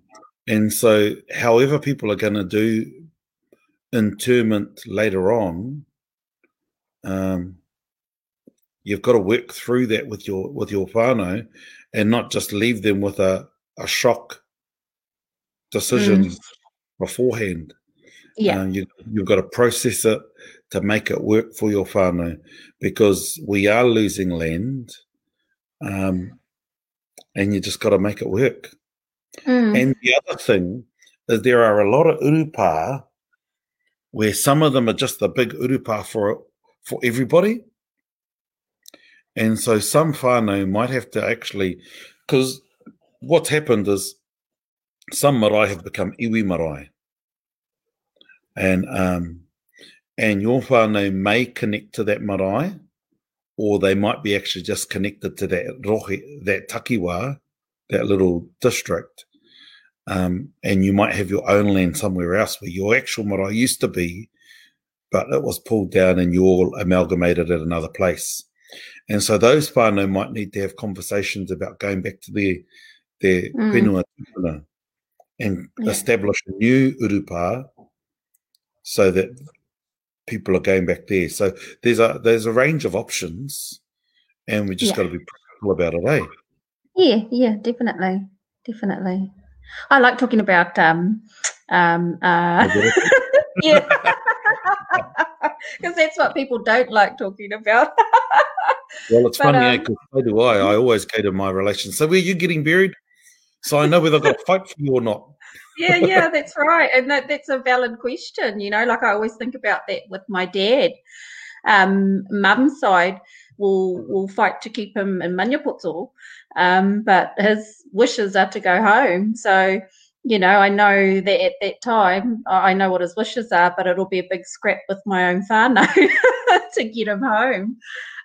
and 0.47 0.71
so, 0.71 1.13
however 1.33 1.79
people 1.79 2.11
are 2.11 2.15
going 2.15 2.35
to 2.35 2.43
do 2.43 2.91
interment 3.93 4.81
later 4.85 5.31
on, 5.31 5.85
um, 7.03 7.57
you've 8.83 9.01
got 9.01 9.13
to 9.13 9.19
work 9.19 9.53
through 9.53 9.87
that 9.87 10.07
with 10.07 10.27
your 10.27 10.49
with 10.49 10.71
your 10.71 10.87
whānau 10.87 11.45
and 11.93 12.09
not 12.09 12.31
just 12.31 12.53
leave 12.53 12.81
them 12.81 13.01
with 13.01 13.19
a, 13.19 13.47
a 13.79 13.87
shock 13.87 14.41
decision 15.71 16.31
beforehand. 16.99 17.73
Yeah. 18.37 18.61
Um, 18.61 18.71
you, 18.71 18.85
you've 19.11 19.25
got 19.25 19.37
to 19.37 19.43
process 19.43 20.05
it 20.05 20.21
to 20.69 20.81
make 20.81 21.09
it 21.09 21.23
work 21.23 21.53
for 21.55 21.71
your 21.71 21.85
whānau 21.85 22.37
because 22.79 23.39
we 23.47 23.67
are 23.67 23.83
losing 23.83 24.29
land 24.29 24.93
um, 25.81 26.39
and 27.35 27.53
you 27.53 27.59
just 27.59 27.79
got 27.79 27.89
to 27.91 27.99
make 27.99 28.21
it 28.21 28.29
work. 28.29 28.75
Mm. 29.45 29.81
And 29.81 29.95
the 30.01 30.15
other 30.15 30.37
thing 30.37 30.83
is 31.29 31.41
there 31.41 31.63
are 31.63 31.81
a 31.81 31.89
lot 31.89 32.07
of 32.07 32.19
urupa 32.19 33.03
where 34.11 34.33
some 34.33 34.63
of 34.63 34.73
them 34.73 34.89
are 34.89 34.93
just 34.93 35.19
the 35.19 35.29
big 35.29 35.53
urupa 35.53 36.05
for 36.05 36.43
for 36.83 36.99
everybody. 37.03 37.61
And 39.35 39.59
so 39.59 39.79
some 39.79 40.13
whānau 40.13 40.67
might 40.67 40.89
have 40.89 41.11
to 41.11 41.23
actually, 41.23 41.79
because 42.25 42.61
what's 43.19 43.49
happened 43.49 43.87
is 43.87 44.15
some 45.13 45.39
marae 45.39 45.69
have 45.69 45.83
become 45.83 46.13
iwi 46.19 46.43
marae. 46.43 46.89
And 48.55 48.85
um, 48.89 49.41
and 50.17 50.41
your 50.41 50.61
whānau 50.61 51.13
may 51.13 51.45
connect 51.45 51.93
to 51.95 52.03
that 52.05 52.21
marae, 52.21 52.79
or 53.57 53.77
they 53.77 53.93
might 53.93 54.23
be 54.23 54.35
actually 54.35 54.63
just 54.63 54.89
connected 54.89 55.37
to 55.37 55.47
that 55.47 55.81
rohe, 55.83 56.19
that 56.45 56.67
takiwa, 56.67 57.39
that 57.89 58.07
little 58.07 58.47
district. 58.59 59.25
Um, 60.07 60.49
and 60.63 60.85
you 60.85 60.93
might 60.93 61.13
have 61.15 61.29
your 61.29 61.49
own 61.49 61.67
land 61.73 61.97
somewhere 61.97 62.35
else 62.35 62.61
where 62.61 62.71
your 62.71 62.95
actual 62.95 63.25
marae 63.25 63.53
used 63.53 63.81
to 63.81 63.87
be, 63.89 64.29
but 65.11 65.27
it 65.31 65.43
was 65.43 65.59
pulled 65.59 65.91
down 65.91 66.17
and 66.19 66.33
you 66.33 66.43
all 66.45 66.73
amalgamated 66.75 67.51
at 67.51 67.59
another 67.59 67.89
place. 67.89 68.43
And 69.09 69.21
so 69.21 69.37
those 69.37 69.69
whānau 69.71 70.09
might 70.09 70.31
need 70.31 70.53
to 70.53 70.61
have 70.61 70.75
conversations 70.77 71.51
about 71.51 71.79
going 71.79 72.01
back 72.01 72.21
to 72.21 72.31
their 72.31 72.55
their 73.19 73.49
Mm. 73.53 74.03
whenua 74.37 74.65
and 75.39 75.67
Yeah. 75.79 75.89
establish 75.91 76.41
a 76.47 76.51
new 76.51 76.93
urupa 77.01 77.65
so 78.83 79.11
that 79.11 79.29
people 80.27 80.55
are 80.55 80.61
going 80.61 80.85
back 80.85 81.07
there. 81.07 81.29
So 81.29 81.53
there's 81.83 81.99
a 81.99 82.19
there's 82.23 82.45
a 82.45 82.51
range 82.51 82.85
of 82.85 82.95
options 82.95 83.81
and 84.47 84.69
we 84.69 84.75
just 84.75 84.91
Yeah. 84.91 84.97
got 84.97 85.03
to 85.03 85.17
be 85.17 85.25
practical 85.25 85.71
about 85.71 85.93
it, 85.95 86.05
eh? 86.05 86.25
Yeah, 86.95 87.23
yeah, 87.31 87.55
definitely, 87.61 88.27
definitely. 88.65 89.31
I 89.89 89.99
like 89.99 90.17
talking 90.17 90.39
about 90.39 90.77
um, 90.79 91.21
um, 91.69 92.17
uh, 92.21 92.67
yeah, 93.61 93.87
because 95.79 95.95
that's 95.95 96.17
what 96.17 96.35
people 96.35 96.59
don't 96.59 96.89
like 96.91 97.17
talking 97.17 97.53
about. 97.53 97.91
Well, 99.11 99.27
it's 99.27 99.37
But, 99.37 99.53
funny, 99.53 99.77
um, 99.77 99.77
because 99.79 99.95
so 100.13 100.21
do 100.21 100.39
I. 100.41 100.57
I 100.57 100.75
always 100.75 101.05
go 101.05 101.21
to 101.21 101.31
my 101.31 101.49
relations. 101.49 101.97
So, 101.97 102.07
where 102.07 102.19
you 102.19 102.33
getting 102.33 102.63
buried? 102.63 102.93
So 103.61 103.79
I 103.79 103.85
know 103.85 103.99
whether 104.01 104.17
I've 104.17 104.23
got 104.23 104.37
to 104.39 104.45
fight 104.45 104.67
for 104.67 104.75
you 104.77 104.93
or 104.93 105.01
not. 105.01 105.29
yeah, 105.77 105.97
yeah, 105.97 106.29
that's 106.29 106.53
right, 106.57 106.89
and 106.93 107.09
that 107.09 107.27
that's 107.27 107.47
a 107.49 107.59
valid 107.59 107.99
question. 107.99 108.59
You 108.59 108.69
know, 108.71 108.85
like 108.85 109.03
I 109.03 109.11
always 109.11 109.35
think 109.35 109.55
about 109.55 109.81
that 109.87 110.01
with 110.09 110.23
my 110.27 110.45
dad. 110.45 110.91
Um, 111.65 112.23
mum's 112.29 112.79
side 112.79 113.19
will 113.57 114.03
will 114.07 114.27
fight 114.27 114.61
to 114.61 114.69
keep 114.69 114.95
him 114.95 115.21
in 115.21 115.33
Maniapoto, 115.33 116.09
um, 116.55 117.03
but 117.03 117.33
his 117.37 117.83
wishes 117.91 118.35
are 118.35 118.49
to 118.49 118.59
go 118.59 118.81
home. 118.81 119.35
So, 119.35 119.81
you 120.23 120.39
know, 120.39 120.59
I 120.59 120.69
know 120.69 121.21
that 121.21 121.43
at 121.43 121.53
that 121.61 121.81
time, 121.83 122.43
I 122.47 122.73
know 122.73 122.91
what 122.91 123.01
his 123.01 123.15
wishes 123.15 123.51
are, 123.51 123.73
but 123.75 123.87
it'll 123.87 124.07
be 124.07 124.19
a 124.19 124.27
big 124.29 124.45
scrap 124.45 124.79
with 124.89 125.01
my 125.05 125.29
own 125.29 125.43
whānau 125.49 125.87
to 126.73 126.83
get 126.83 127.07
him 127.07 127.21
home. 127.21 127.77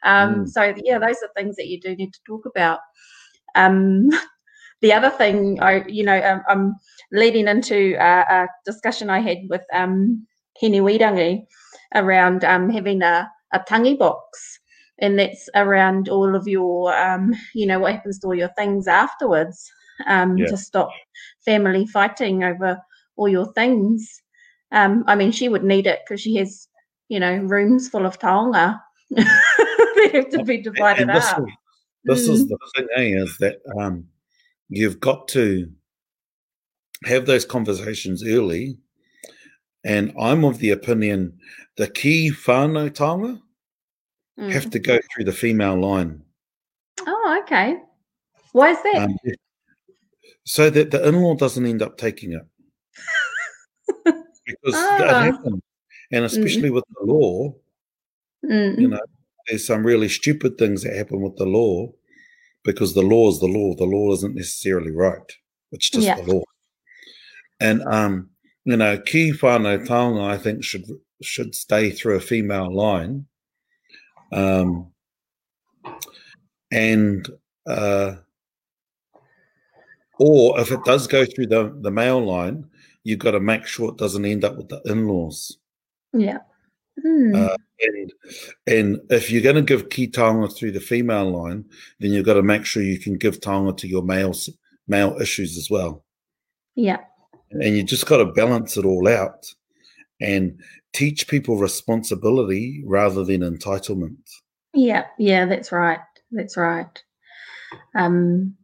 Um, 0.04 0.34
Mm. 0.44 0.48
So, 0.48 0.74
yeah, 0.84 0.98
those 0.98 1.22
are 1.22 1.30
things 1.36 1.56
that 1.56 1.68
you 1.68 1.80
do 1.80 1.94
need 1.94 2.12
to 2.12 2.20
talk 2.26 2.44
about. 2.46 2.80
Um, 3.54 4.10
the 4.80 4.92
other 4.92 5.10
thing, 5.10 5.60
I, 5.62 5.84
you 5.86 6.04
know, 6.04 6.20
um, 6.22 6.42
I'm 6.48 6.74
leading 7.12 7.46
into 7.46 7.96
uh, 7.96 8.24
a 8.28 8.46
discussion 8.66 9.10
I 9.10 9.20
had 9.20 9.38
with 9.48 9.62
um, 9.72 10.26
Hinewirangi 10.60 11.46
around 11.94 12.44
um, 12.44 12.68
having 12.68 13.02
a, 13.02 13.30
a 13.52 13.60
tangi 13.60 13.94
box. 13.94 14.58
And 15.02 15.18
that's 15.18 15.50
around 15.54 16.08
all 16.08 16.34
of 16.34 16.48
your, 16.48 16.96
um, 16.96 17.34
you 17.54 17.66
know, 17.66 17.78
what 17.80 17.92
happens 17.92 18.20
to 18.20 18.28
all 18.28 18.34
your 18.34 18.52
things 18.56 18.86
afterwards 18.86 19.70
um, 20.06 20.38
yeah. 20.38 20.46
to 20.46 20.56
stop 20.56 20.90
family 21.44 21.86
fighting 21.86 22.44
over 22.44 22.80
all 23.16 23.28
your 23.28 23.52
things. 23.52 24.22
Um, 24.70 25.04
I 25.06 25.16
mean, 25.16 25.32
she 25.32 25.48
would 25.48 25.64
need 25.64 25.86
it 25.86 26.00
because 26.04 26.20
she 26.20 26.36
has, 26.36 26.68
you 27.08 27.20
know, 27.20 27.36
rooms 27.38 27.88
full 27.88 28.06
of 28.06 28.18
taonga. 28.18 28.80
they 29.10 30.08
have 30.12 30.30
to 30.30 30.44
be 30.44 30.62
divided 30.62 31.08
this 31.08 31.24
up. 31.24 31.40
Is, 31.40 31.46
this 32.04 32.28
mm. 32.28 32.32
is 32.32 32.48
the 32.48 32.58
thing, 32.76 32.88
eh, 32.96 33.22
is 33.22 33.36
that 33.38 33.58
um, 33.78 34.06
you've 34.68 35.00
got 35.00 35.28
to 35.28 35.68
have 37.04 37.26
those 37.26 37.44
conversations 37.44 38.24
early. 38.26 38.78
And 39.84 40.14
I'm 40.18 40.44
of 40.44 40.58
the 40.58 40.70
opinion 40.70 41.38
the 41.76 41.88
key 41.88 42.30
whānau 42.30 42.90
taonga 42.90 43.40
mm. 44.38 44.52
have 44.52 44.70
to 44.70 44.78
go 44.78 44.98
through 45.12 45.24
the 45.24 45.32
female 45.32 45.80
line. 45.80 46.22
Oh, 47.06 47.40
okay. 47.42 47.78
Why 48.52 48.70
is 48.70 48.82
that? 48.82 48.96
Um, 48.96 49.16
so 50.44 50.70
that 50.70 50.90
the 50.90 51.06
in-law 51.08 51.36
doesn't 51.36 51.66
end 51.66 51.82
up 51.82 51.96
taking 51.96 52.32
it. 52.32 52.42
because 54.04 54.74
oh. 54.74 54.98
that 54.98 55.24
happens. 55.24 55.62
And 56.10 56.22
mm. 56.22 56.26
especially 56.26 56.70
mm. 56.70 56.74
with 56.74 56.84
the 56.98 57.04
law, 57.04 57.54
mm. 58.44 58.78
you 58.78 58.88
know, 58.88 59.00
there's 59.48 59.66
some 59.66 59.84
really 59.84 60.08
stupid 60.08 60.58
things 60.58 60.82
that 60.82 60.94
happen 60.94 61.20
with 61.20 61.36
the 61.36 61.46
law 61.46 61.90
because 62.64 62.94
the 62.94 63.02
law 63.02 63.28
is 63.28 63.40
the 63.40 63.46
law. 63.46 63.74
The 63.74 63.84
law 63.84 64.12
isn't 64.12 64.34
necessarily 64.34 64.92
right. 64.92 65.32
It's 65.72 65.90
just 65.90 66.06
yeah. 66.06 66.20
the 66.20 66.34
law. 66.34 66.42
And 67.60 67.82
um, 67.82 68.30
you 68.64 68.76
know, 68.76 68.98
ki 68.98 69.32
whānau 69.32 69.86
taonga, 69.86 70.24
I 70.28 70.38
think, 70.38 70.64
should 70.64 70.84
should 71.22 71.54
stay 71.54 71.90
through 71.90 72.16
a 72.16 72.20
female 72.20 72.74
line. 72.74 73.26
Um, 74.32 74.92
and 76.70 77.28
uh, 77.66 78.14
or 80.18 80.60
if 80.60 80.70
it 80.70 80.84
does 80.84 81.06
go 81.06 81.24
through 81.24 81.46
the, 81.46 81.76
the 81.80 81.90
male 81.90 82.24
line, 82.24 82.68
you've 83.04 83.18
got 83.18 83.32
to 83.32 83.40
make 83.40 83.66
sure 83.66 83.90
it 83.90 83.98
doesn't 83.98 84.24
end 84.24 84.44
up 84.44 84.56
with 84.56 84.68
the 84.68 84.80
in-laws. 84.86 85.58
Yeah. 86.12 86.38
Hmm. 87.02 87.34
Uh, 87.34 87.56
and, 87.80 88.12
and 88.66 89.00
if 89.10 89.30
you're 89.30 89.42
going 89.42 89.56
to 89.56 89.62
give 89.62 89.90
ki 89.90 90.08
taonga 90.08 90.54
through 90.54 90.72
the 90.72 90.80
female 90.80 91.30
line, 91.30 91.64
then 91.98 92.12
you've 92.12 92.26
got 92.26 92.34
to 92.34 92.42
make 92.42 92.64
sure 92.64 92.82
you 92.82 92.98
can 92.98 93.16
give 93.16 93.40
taonga 93.40 93.76
to 93.78 93.88
your 93.88 94.02
male 94.02 94.34
male 94.86 95.16
issues 95.20 95.56
as 95.56 95.70
well. 95.70 96.04
Yeah. 96.74 96.98
And 97.50 97.76
you 97.76 97.82
just 97.82 98.06
got 98.06 98.18
to 98.18 98.26
balance 98.26 98.76
it 98.76 98.84
all 98.84 99.08
out 99.08 99.52
and 100.22 100.60
teach 100.92 101.26
people 101.26 101.56
responsibility 101.56 102.82
rather 102.86 103.24
than 103.24 103.40
entitlement. 103.40 104.16
Yeah, 104.72 105.04
yeah, 105.18 105.46
that's 105.46 105.72
right. 105.72 105.98
That's 106.30 106.56
right. 106.56 107.02
Um, 107.94 108.54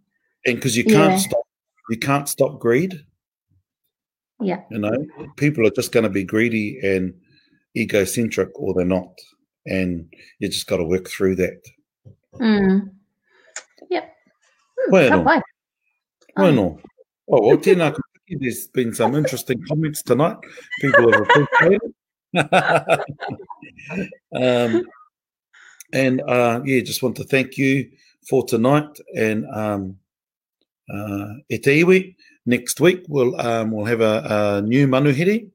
and 0.47 0.57
because 0.57 0.77
you 0.77 0.85
can't 0.85 1.13
yeah. 1.13 1.19
stop, 1.19 1.43
you 1.91 1.99
can't 1.99 2.29
stop 2.29 2.61
greed. 2.61 3.05
Yeah, 4.41 4.63
you 4.71 4.79
know, 4.79 4.97
people 5.37 5.67
are 5.67 5.71
just 5.71 5.93
going 5.93 6.05
to 6.05 6.11
be 6.11 6.25
greedy 6.25 6.79
and 6.83 7.13
egocentric, 7.77 8.51
or 8.55 8.73
they're 8.73 8.85
not, 8.85 9.13
and 9.67 10.07
you 10.39 10.49
just 10.49 10.69
got 10.69 10.77
to 10.77 10.85
work 10.85 11.09
through 11.09 11.37
that. 11.37 11.61
Mm. 12.35 12.91
Yep. 13.91 14.15
Hmm, 14.79 14.91
bueno. 14.91 15.25
Bueno. 16.37 16.69
Um, 16.69 16.83
oh, 17.29 17.47
well, 17.49 17.57
tēnā 17.59 17.93
There's 18.31 18.67
been 18.69 18.95
some 18.95 19.15
interesting 19.15 19.63
comments 19.67 20.03
tonight. 20.03 20.37
People 20.81 21.13
have 21.13 21.23
appreciated 21.23 21.95
um, 24.35 24.85
and 25.93 26.21
uh, 26.21 26.61
yeah, 26.65 26.81
just 26.81 27.03
want 27.03 27.17
to 27.17 27.25
thank 27.25 27.57
you 27.57 27.91
for 28.29 28.45
tonight. 28.45 28.99
And 29.17 29.47
um, 29.55 29.99
uh, 30.93 31.35
e 31.49 31.59
te 31.59 31.83
iwi. 31.83 32.15
Next 32.47 32.81
week 32.81 33.05
we'll 33.09 33.39
um, 33.41 33.73
we'll 33.73 33.87
have 33.87 34.01
a, 34.01 34.59
a, 34.59 34.63
new 34.63 34.87
manuhiri, 34.89 35.51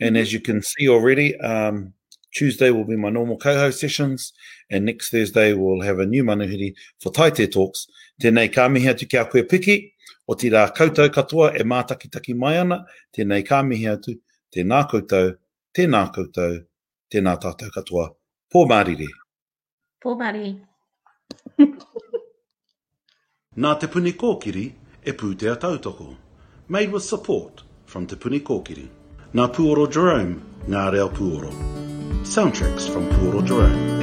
and 0.00 0.16
as 0.16 0.32
you 0.32 0.40
can 0.40 0.62
see 0.62 0.88
already, 0.88 1.38
um, 1.40 1.92
Tuesday 2.32 2.70
will 2.70 2.84
be 2.84 2.96
my 2.96 3.10
normal 3.10 3.36
co-host 3.36 3.80
sessions, 3.80 4.32
and 4.70 4.86
next 4.86 5.10
Thursday 5.10 5.52
we'll 5.52 5.82
have 5.82 5.98
a 5.98 6.06
new 6.06 6.24
manuhiri 6.24 6.74
for 7.00 7.12
Taite 7.12 7.50
Talks. 7.52 7.86
Tēnei 8.22 8.52
ka 8.52 8.68
mihi 8.68 8.86
atu 8.86 9.08
kia 9.08 9.26
koe 9.26 9.42
piki, 9.42 9.92
o 10.30 10.36
te 10.38 10.50
rā 10.54 10.64
koutou 10.76 11.10
katoa 11.10 11.50
e 11.58 11.66
mātakitaki 11.66 12.36
mai 12.38 12.56
ana, 12.62 12.84
tēnei 13.14 13.42
ka 13.46 13.62
mihi 13.66 13.88
atu, 13.90 14.14
tēnā 14.54 14.84
koutou, 14.90 15.34
tēnā 15.74 16.04
koutou, 16.14 16.60
tēnā 17.10 17.36
tātou 17.42 17.74
katoa. 17.74 18.06
Pō 18.50 18.64
mārire. 18.70 19.08
Pō 20.02 20.14
mārire. 20.18 20.58
Nā 23.60 23.74
Te 23.78 23.88
Puni 23.90 24.12
Kōkiri 24.14 24.66
e 25.02 25.12
pūtea 25.12 25.56
tautoko. 25.58 26.14
Made 26.68 26.92
with 26.92 27.02
support 27.02 27.64
from 27.86 28.06
Te 28.06 28.16
Puni 28.16 28.40
Kōkiri. 28.40 28.88
Nā 29.34 29.48
Puoro 29.54 29.86
Jerome, 29.90 30.40
Ngā 30.66 30.90
Reo 30.92 31.08
Puoro. 31.08 31.50
Soundtracks 32.22 32.88
from 32.92 33.08
Puoro 33.10 33.46
Jerome. 33.46 33.99